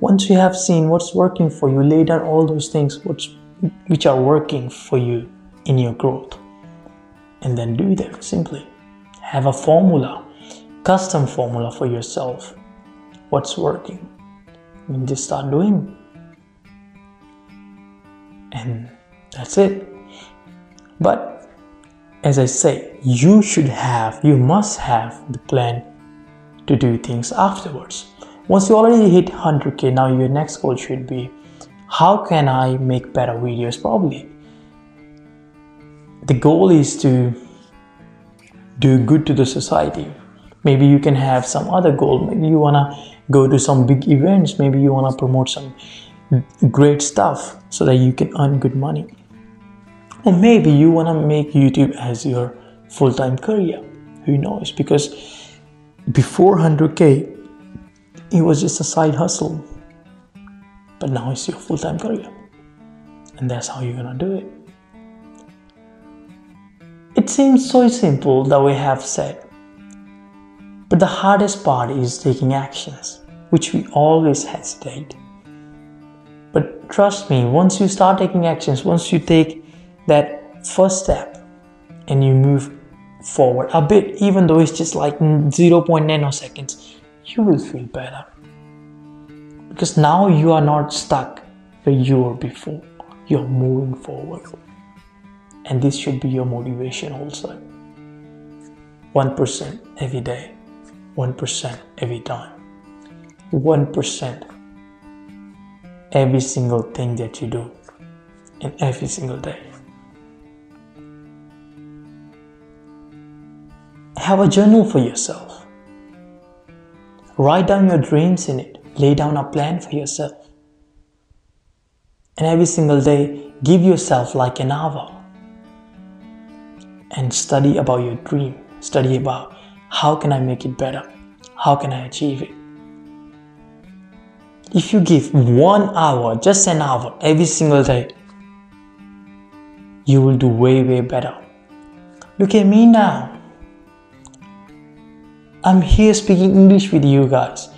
Once 0.01 0.29
you 0.29 0.37
have 0.37 0.57
seen 0.57 0.89
what's 0.89 1.15
working 1.15 1.51
for 1.51 1.71
you 1.71 1.83
lay 1.83 2.05
down 2.05 2.23
all 2.23 2.47
those 2.47 2.69
things 2.69 2.99
which 3.05 3.31
which 3.87 4.07
are 4.07 4.21
working 4.21 4.69
for 4.71 4.99
you 4.99 5.19
in 5.65 5.79
your 5.79 5.95
growth. 5.95 6.39
And 7.43 7.59
then 7.59 7.77
do 7.77 7.95
them 7.97 8.21
simply. 8.21 8.67
Have 9.21 9.47
a 9.47 9.53
formula 9.53 10.13
custom 10.85 11.27
formula 11.27 11.73
for 11.73 11.87
yourself. 11.87 12.55
What's 13.31 13.57
working? 13.57 14.01
And 14.89 15.09
just 15.09 15.25
start 15.25 15.51
doing 15.51 15.97
and 18.53 18.89
that's 19.33 19.59
it. 19.59 19.89
But 21.01 21.51
as 22.23 22.39
I 22.39 22.47
say, 22.47 22.97
you 23.03 23.43
should 23.43 23.69
have, 23.69 24.21
you 24.23 24.37
must 24.37 24.79
have 24.79 25.33
the 25.33 25.39
plan 25.41 25.83
to 26.67 26.77
do 26.77 26.97
things 26.97 27.33
afterwards. 27.33 28.07
Once 28.49 28.69
you 28.69 28.77
already 28.77 29.11
hit 29.11 29.27
100k, 29.27 29.93
now 29.93 30.07
your 30.07 30.29
next 30.29 30.59
goal 30.59 30.77
should 30.77 31.07
be 31.07 31.31
how 31.89 32.17
can 32.25 32.49
I 32.49 32.79
make 32.79 33.13
better 33.13 33.35
videos? 33.35 33.81
Probably 33.81 34.27
the 36.25 36.35
goal 36.35 36.71
is 36.71 36.97
to 37.03 37.35
do 38.79 38.99
good 39.05 39.27
to 39.27 39.35
the 39.35 39.45
society. 39.45 40.11
Maybe 40.65 40.87
you 40.87 40.99
can 40.99 41.15
have 41.15 41.45
some 41.45 41.69
other 41.69 41.93
goal. 41.93 42.27
Maybe 42.27 42.49
you 42.49 42.59
wanna 42.59 42.97
go 43.31 43.47
to 43.47 43.59
some 43.59 43.87
big 43.87 44.09
events. 44.09 44.59
Maybe 44.59 44.81
you 44.81 44.93
wanna 44.93 45.15
promote 45.15 45.49
some 45.49 45.75
great 46.71 47.03
stuff 47.03 47.57
so 47.71 47.85
that 47.85 47.97
you 47.97 48.13
can 48.13 48.33
earn 48.39 48.59
good 48.59 48.75
money. 48.75 49.07
Or 50.25 50.33
maybe 50.33 50.71
you 50.71 50.91
want 50.91 51.09
to 51.09 51.27
make 51.27 51.53
YouTube 51.53 51.95
as 51.97 52.25
your 52.25 52.57
full 52.89 53.13
time 53.13 53.37
career. 53.37 53.83
Who 54.25 54.39
knows? 54.39 54.71
Because 54.71 55.59
before 56.13 56.57
100k, 56.59 57.29
it 58.31 58.43
was 58.43 58.61
just 58.61 58.81
a 58.81 58.85
side 58.85 59.15
hustle. 59.15 59.65
But 61.01 61.11
now 61.11 61.33
it's 61.33 61.49
your 61.49 61.59
full 61.59 61.79
time 61.79 61.99
career. 61.99 62.31
And 63.39 63.51
that's 63.51 63.69
how 63.69 63.81
you're 63.81 63.95
going 63.95 64.19
to 64.19 64.25
do 64.25 64.33
it. 64.37 64.47
It 67.17 67.29
seems 67.29 67.69
so 67.69 67.89
simple 67.89 68.45
that 68.45 68.61
we 68.61 68.73
have 68.75 69.03
said. 69.03 69.45
But 70.89 70.99
the 70.99 71.07
hardest 71.07 71.65
part 71.65 71.91
is 71.91 72.19
taking 72.19 72.53
actions, 72.55 73.21
which 73.51 73.73
we 73.73 73.87
always 73.93 74.45
hesitate. 74.45 75.15
Trust 76.93 77.31
me, 77.31 77.47
once 77.47 77.81
you 77.81 77.89
start 77.89 78.19
taking 78.19 78.45
actions, 78.45 78.85
once 78.85 79.11
you 79.11 79.19
take 79.19 79.65
that 80.09 80.67
first 80.67 81.05
step 81.05 81.43
and 82.09 82.23
you 82.23 82.35
move 82.35 82.71
forward 83.25 83.71
a 83.73 83.81
bit, 83.81 84.21
even 84.21 84.47
though 84.47 84.61
it's 84.61 84.77
just 84.77 84.95
like 84.95 85.19
0.9 85.19 85.89
nanoseconds, 85.89 86.97
you 87.25 87.45
will 87.45 87.59
feel 87.59 87.85
better. 87.85 88.27
Because 89.71 89.97
now 89.97 90.29
you 90.29 90.53
are 90.53 90.61
not 90.61 90.93
stuck 90.93 91.41
where 91.85 91.97
you 91.97 92.19
were 92.19 92.35
before, 92.35 92.83
you're 93.27 93.49
moving 93.49 93.95
forward. 93.95 94.43
And 95.65 95.81
this 95.81 95.97
should 95.97 96.21
be 96.21 96.29
your 96.29 96.45
motivation 96.45 97.15
also. 97.15 97.59
1% 99.15 99.79
every 99.99 100.21
day, 100.21 100.55
1% 101.17 101.79
every 101.97 102.21
time, 102.21 102.61
1% 103.51 104.52
every 106.13 106.41
single 106.41 106.83
thing 106.83 107.17
that 107.17 107.41
you 107.41 107.49
do 107.49 107.71
in 108.61 108.75
every 108.81 109.09
single 109.09 109.39
day. 109.39 109.59
Have 114.19 114.41
a 114.41 114.49
journal 114.49 114.85
for 114.85 114.99
yourself. 114.99 115.67
Write 117.39 117.67
down 117.67 117.89
your 117.89 117.99
dreams 117.99 118.49
in 118.49 118.61
it. 118.61 118.79
Lay 118.99 119.15
down 119.15 119.37
a 119.37 119.45
plan 119.45 119.81
for 119.81 119.91
yourself. 119.91 120.49
And 122.39 122.47
every 122.47 122.67
single 122.67 123.01
day, 123.01 123.53
give 123.65 123.83
yourself 123.83 124.35
like 124.35 124.61
an 124.61 124.71
hour 124.71 125.25
and 127.13 127.33
study 127.33 127.79
about 127.79 128.03
your 128.03 128.17
dream. 128.17 128.59
Study 128.81 129.17
about 129.17 129.57
how 129.89 130.15
can 130.17 130.33
I 130.33 130.41
make 130.41 130.65
it 130.65 130.77
better? 130.77 131.11
How 131.57 131.75
can 131.77 131.93
I 131.93 132.07
achieve 132.07 132.43
it? 132.43 132.62
If 134.75 134.91
you 134.91 135.01
give 135.01 135.35
one 135.35 135.95
hour, 135.95 136.35
just 136.37 136.67
an 136.67 136.81
hour 136.81 137.19
every 137.21 137.45
single 137.45 137.83
day, 137.83 138.09
you 140.07 140.23
will 140.23 140.39
do 140.39 140.49
way, 140.49 140.83
way 140.83 141.03
better. 141.03 141.37
Look 142.39 142.55
at 142.55 142.65
me 142.65 142.87
now. 142.87 143.39
I'm 145.63 145.83
here 145.83 146.15
speaking 146.15 146.57
English 146.57 146.91
with 146.91 147.05
you 147.05 147.29
guys. 147.29 147.69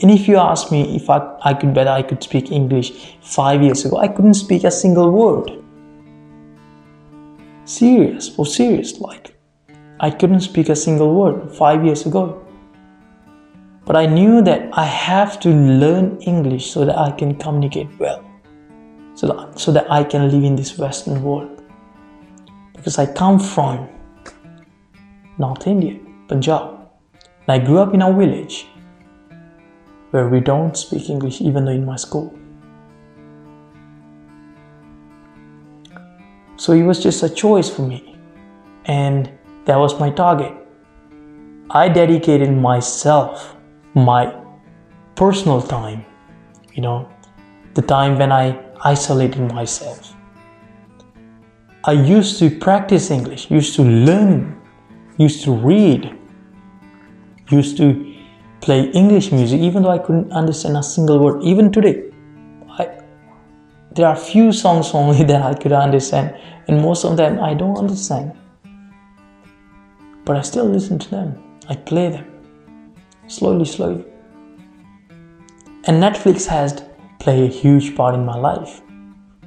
And 0.00 0.10
if 0.10 0.26
you 0.26 0.38
ask 0.38 0.72
me 0.72 0.96
if 0.96 1.10
I, 1.10 1.20
I 1.42 1.52
could 1.52 1.74
better 1.74 1.90
I 1.90 2.02
could 2.02 2.22
speak 2.22 2.50
English 2.50 3.16
five 3.20 3.62
years 3.62 3.84
ago, 3.84 3.98
I 3.98 4.08
couldn't 4.08 4.34
speak 4.34 4.64
a 4.64 4.70
single 4.70 5.10
word. 5.10 5.52
Serious, 7.66 8.26
for 8.26 8.46
serious, 8.46 8.98
like 9.00 9.36
I 10.00 10.08
couldn't 10.08 10.40
speak 10.40 10.70
a 10.70 10.76
single 10.76 11.14
word 11.14 11.52
five 11.54 11.84
years 11.84 12.06
ago. 12.06 12.42
But 13.88 13.96
I 13.96 14.04
knew 14.04 14.42
that 14.42 14.68
I 14.74 14.84
have 14.84 15.40
to 15.40 15.48
learn 15.48 16.18
English 16.20 16.70
so 16.70 16.84
that 16.84 16.98
I 16.98 17.10
can 17.10 17.34
communicate 17.36 17.88
well, 17.98 18.22
so 19.14 19.28
that, 19.28 19.58
so 19.58 19.72
that 19.72 19.90
I 19.90 20.04
can 20.04 20.30
live 20.30 20.44
in 20.44 20.56
this 20.56 20.76
Western 20.76 21.22
world. 21.22 21.62
Because 22.74 22.98
I 22.98 23.06
come 23.06 23.40
from 23.40 23.88
North 25.38 25.66
India, 25.66 25.98
Punjab. 26.28 26.80
And 27.46 27.48
I 27.48 27.64
grew 27.64 27.78
up 27.78 27.94
in 27.94 28.02
a 28.02 28.12
village 28.12 28.66
where 30.10 30.28
we 30.28 30.40
don't 30.40 30.76
speak 30.76 31.08
English 31.08 31.40
even 31.40 31.64
though 31.64 31.72
in 31.72 31.86
my 31.86 31.96
school. 31.96 32.38
So 36.56 36.74
it 36.74 36.82
was 36.82 37.02
just 37.02 37.22
a 37.22 37.30
choice 37.30 37.70
for 37.70 37.88
me, 37.88 38.18
and 38.84 39.30
that 39.64 39.76
was 39.76 39.98
my 39.98 40.10
target. 40.10 40.52
I 41.70 41.88
dedicated 41.88 42.52
myself 42.52 43.54
my 44.04 44.34
personal 45.14 45.60
time, 45.60 46.04
you 46.72 46.82
know, 46.82 47.08
the 47.74 47.82
time 47.82 48.18
when 48.18 48.32
I 48.32 48.56
isolated 48.84 49.40
myself. 49.52 50.14
I 51.84 51.92
used 51.92 52.38
to 52.38 52.50
practice 52.50 53.10
English, 53.10 53.50
used 53.50 53.74
to 53.76 53.82
learn, 53.82 54.60
used 55.16 55.42
to 55.44 55.52
read, 55.52 56.16
used 57.50 57.76
to 57.78 58.14
play 58.60 58.90
English 58.90 59.32
music, 59.32 59.60
even 59.60 59.82
though 59.82 59.90
I 59.90 59.98
couldn't 59.98 60.32
understand 60.32 60.76
a 60.76 60.82
single 60.82 61.18
word. 61.18 61.42
Even 61.42 61.72
today, 61.72 62.10
I, 62.70 63.00
there 63.92 64.06
are 64.06 64.16
few 64.16 64.52
songs 64.52 64.90
only 64.94 65.24
that 65.30 65.42
I 65.42 65.54
could 65.54 65.72
understand, 65.72 66.36
and 66.68 66.82
most 66.82 67.04
of 67.04 67.16
them 67.16 67.40
I 67.40 67.54
don't 67.54 67.76
understand. 67.76 68.32
But 70.24 70.36
I 70.36 70.42
still 70.42 70.66
listen 70.66 70.98
to 70.98 71.10
them, 71.10 71.42
I 71.68 71.74
play 71.74 72.10
them 72.10 72.37
slowly, 73.28 73.64
slowly. 73.64 74.04
And 75.84 76.02
Netflix 76.02 76.46
has 76.46 76.82
played 77.20 77.44
a 77.44 77.52
huge 77.52 77.94
part 77.96 78.14
in 78.14 78.24
my 78.24 78.36
life 78.36 78.80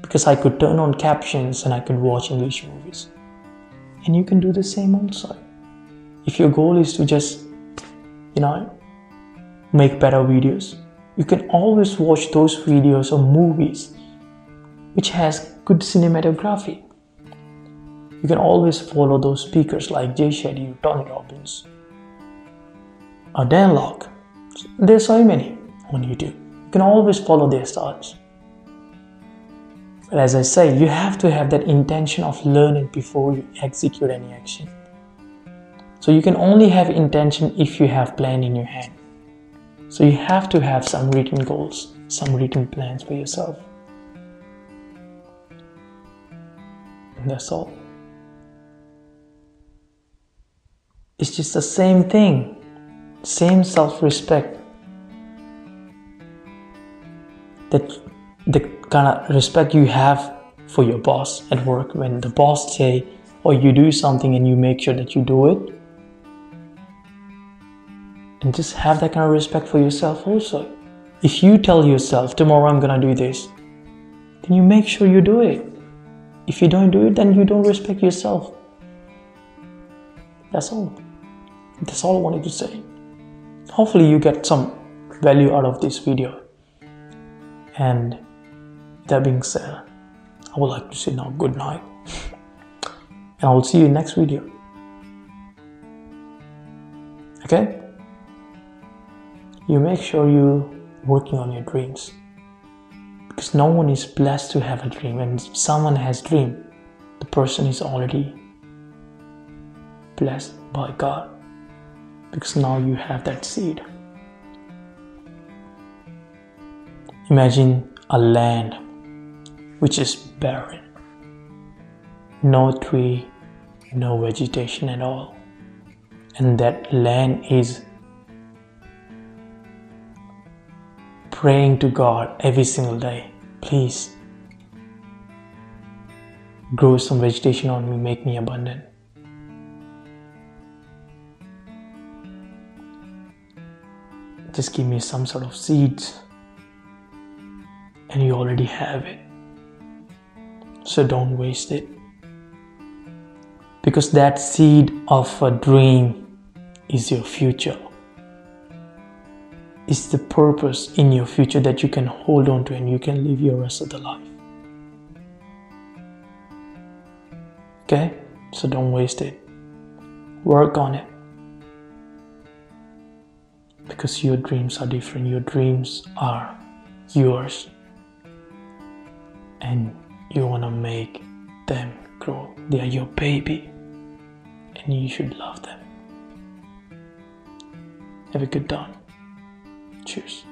because 0.02 0.28
I 0.28 0.36
could 0.36 0.60
turn 0.60 0.80
on 0.80 0.94
captions 0.94 1.66
and 1.66 1.74
I 1.74 1.80
could 1.80 1.98
watch 1.98 2.32
English 2.32 2.66
movies. 2.66 3.10
And 4.06 4.16
you 4.16 4.24
can 4.24 4.40
do 4.40 4.52
the 4.52 4.64
same 4.64 4.96
also. 4.96 5.38
If 6.26 6.40
your 6.40 6.50
goal 6.50 6.78
is 6.78 6.94
to 6.98 7.06
just, 7.06 7.42
you 8.36 8.42
know, 8.42 8.72
make 9.74 10.00
better 10.00 10.18
videos, 10.18 10.76
you 11.18 11.26
can 11.26 11.50
always 11.50 12.00
watch 12.00 12.32
those 12.32 12.64
videos 12.64 13.12
or 13.12 13.20
movies 13.20 13.94
which 14.94 15.10
has 15.10 15.56
good 15.66 15.80
cinematography. 15.80 16.84
You 18.22 18.28
can 18.28 18.38
always 18.38 18.80
follow 18.80 19.18
those 19.18 19.46
speakers 19.46 19.90
like 19.90 20.16
Jay 20.16 20.30
Shetty, 20.30 20.76
Tony 20.84 21.10
Robbins, 21.10 21.66
Dan 23.48 23.74
Lok. 23.74 24.10
There's 24.78 25.06
so 25.06 25.24
many 25.24 25.58
on 25.92 26.04
YouTube. 26.04 26.36
You 26.66 26.72
can 26.72 26.82
always 26.82 27.20
follow 27.20 27.50
their 27.50 27.66
styles. 27.66 28.16
But 30.10 30.20
as 30.20 30.36
I 30.36 30.42
say, 30.42 30.78
you 30.78 30.88
have 30.88 31.18
to 31.20 31.32
have 31.32 31.50
that 31.52 31.64
intention 31.64 32.26
of 32.26 32.46
learning 32.46 32.88
before 32.88 33.34
you 33.34 33.48
execute 33.62 34.12
any 34.12 34.34
action. 34.34 34.70
So 36.02 36.12
you 36.12 36.22
can 36.22 36.36
only 36.36 36.68
have 36.68 36.90
intention 36.90 37.54
if 37.58 37.80
you 37.80 37.88
have 37.88 38.18
plan 38.18 38.44
in 38.44 38.56
your 38.56 38.66
hand. 38.66 38.92
So 39.88 40.04
you 40.04 40.18
have 40.18 40.50
to 40.50 40.60
have 40.60 40.86
some 40.86 41.12
written 41.12 41.44
goals, 41.46 41.94
some 42.08 42.36
written 42.36 42.68
plans 42.68 43.04
for 43.04 43.14
yourself. 43.14 43.58
And 47.18 47.30
that's 47.30 47.52
all. 47.52 47.72
It's 51.20 51.36
just 51.36 51.54
the 51.54 51.62
same 51.62 52.10
thing, 52.10 52.61
same 53.24 53.64
self 53.64 54.02
respect. 54.02 54.58
That 57.70 57.90
the 58.48 58.60
kind 58.90 59.08
of 59.08 59.36
respect 59.36 59.74
you 59.74 59.86
have 59.86 60.36
for 60.68 60.84
your 60.84 60.98
boss 60.98 61.50
at 61.52 61.66
work. 61.66 61.96
When 61.96 62.20
the 62.20 62.30
boss 62.30 62.78
say 62.78 63.06
or 63.44 63.54
you 63.54 63.72
do 63.72 63.92
something 63.92 64.36
and 64.36 64.48
you 64.48 64.56
make 64.56 64.82
sure 64.82 64.94
that 64.94 65.16
you 65.16 65.24
do 65.24 65.48
it 65.52 65.74
and 68.42 68.54
just 68.56 68.74
have 68.76 69.00
that 69.00 69.14
kind 69.14 69.26
of 69.26 69.32
respect 69.32 69.68
for 69.68 69.80
yourself 69.80 70.28
also. 70.28 70.72
If 71.22 71.44
you 71.44 71.58
tell 71.58 71.86
yourself 71.86 72.36
tomorrow 72.36 72.70
i'm 72.70 72.80
gonna 72.80 73.00
do 73.00 73.14
this 73.14 73.48
then 74.44 74.58
you 74.58 74.64
make 74.64 74.88
sure 74.88 75.08
you 75.08 75.22
do 75.22 75.42
it. 75.42 75.66
If 76.48 76.62
you 76.62 76.68
don't 76.68 76.92
do 76.92 77.08
it 77.08 77.16
then 77.16 77.34
you 77.34 77.46
don't 77.46 77.64
respect 77.64 78.02
yourself. 78.02 78.56
That's 80.52 80.72
all. 80.72 80.94
That's 81.82 82.04
all 82.04 82.18
i 82.18 82.22
wanted 82.22 82.44
to 82.44 82.50
say 82.50 82.84
hopefully 83.72 84.10
you 84.10 84.20
get 84.20 84.46
some 84.46 84.72
value 85.22 85.54
out 85.56 85.66
of 85.66 85.80
this 85.82 85.98
video 85.98 86.42
and 87.78 88.18
that 89.08 89.24
being 89.24 89.42
said, 89.42 89.82
I 90.56 90.60
would 90.60 90.68
like 90.68 90.92
to 90.92 90.98
say 90.98 91.14
now 91.14 91.34
good 91.38 91.56
night. 91.56 91.82
And 93.40 93.50
I 93.50 93.54
will 93.54 93.64
see 93.64 93.80
you 93.80 93.86
in 93.86 93.94
next 93.94 94.14
video. 94.14 94.44
Okay? 97.46 97.82
You 99.68 99.80
make 99.80 100.00
sure 100.00 100.30
you 100.30 100.88
working 101.06 101.40
on 101.40 101.52
your 101.52 101.64
dreams. 101.64 102.12
Because 103.30 103.56
no 103.56 103.66
one 103.66 103.90
is 103.90 104.06
blessed 104.06 104.52
to 104.52 104.60
have 104.60 104.86
a 104.86 104.90
dream. 104.90 105.20
And 105.20 105.40
if 105.40 105.58
someone 105.58 105.96
has 105.96 106.22
dream, 106.22 106.64
the 107.20 107.26
person 107.26 107.66
is 107.66 107.82
already 107.82 108.36
blessed 110.18 110.54
by 110.74 110.92
God. 110.98 111.31
Because 112.32 112.56
now 112.56 112.78
you 112.78 112.96
have 112.96 113.24
that 113.26 113.46
seed. 113.46 113.82
Imagine 117.30 117.94
a 118.10 118.18
land 118.18 118.76
which 119.80 120.00
is 120.00 120.16
barren. 120.16 120.84
No 122.44 122.72
tree, 122.72 123.28
no 123.94 124.20
vegetation 124.20 124.90
at 124.90 125.02
all. 125.02 125.36
And 126.38 126.60
that 126.60 126.94
land 126.94 127.46
is 127.50 127.84
praying 131.42 131.80
to 131.80 131.90
God 131.90 132.36
every 132.42 132.64
single 132.64 133.00
day, 133.00 133.32
please 133.62 134.16
grow 136.76 136.98
some 136.98 137.20
vegetation 137.20 137.70
on 137.70 137.90
me, 137.90 137.98
make 137.98 138.26
me 138.26 138.38
abundant. 138.38 138.91
Just 144.54 144.74
give 144.74 144.86
me 144.86 145.00
some 145.00 145.26
sort 145.26 145.44
of 145.44 145.56
seeds, 145.56 146.20
and 148.10 148.24
you 148.24 148.34
already 148.34 148.66
have 148.66 149.06
it 149.06 149.22
so 150.84 151.06
don't 151.06 151.38
waste 151.38 151.72
it. 151.72 151.88
Because 153.82 154.12
that 154.12 154.40
seed 154.40 154.92
of 155.08 155.42
a 155.42 155.52
dream 155.52 156.38
is 156.90 157.12
your 157.12 157.24
future. 157.24 157.80
It's 159.88 160.08
the 160.08 160.20
purpose 160.20 160.94
in 160.96 161.12
your 161.12 161.26
future 161.26 161.60
that 161.62 161.82
you 161.82 161.90
can 161.90 162.06
hold 162.06 162.48
on 162.48 162.64
to 162.66 162.76
and 162.76 162.90
you 162.90 163.00
can 163.00 163.28
live 163.28 163.42
your 163.42 163.56
rest 163.56 163.82
of 163.82 163.90
the 163.90 163.98
life. 163.98 164.22
Okay? 167.84 168.14
So 168.54 168.68
don't 168.68 168.92
waste 168.92 169.22
it. 169.22 169.40
Work 170.44 170.78
on 170.78 170.96
it. 170.96 171.11
Because 174.02 174.24
your 174.24 174.38
dreams 174.38 174.80
are 174.80 174.88
different. 174.88 175.28
Your 175.28 175.42
dreams 175.42 176.02
are 176.18 176.58
yours. 177.14 177.70
And 179.62 179.96
you 180.32 180.48
want 180.48 180.64
to 180.64 180.72
make 180.72 181.22
them 181.68 181.94
grow. 182.18 182.52
They 182.70 182.80
are 182.80 182.86
your 182.88 183.06
baby, 183.06 183.70
and 184.76 184.92
you 184.92 185.08
should 185.08 185.38
love 185.38 185.62
them. 185.62 185.80
Have 188.34 188.42
a 188.42 188.48
good 188.48 188.68
day. 188.68 188.88
Cheers. 190.04 190.46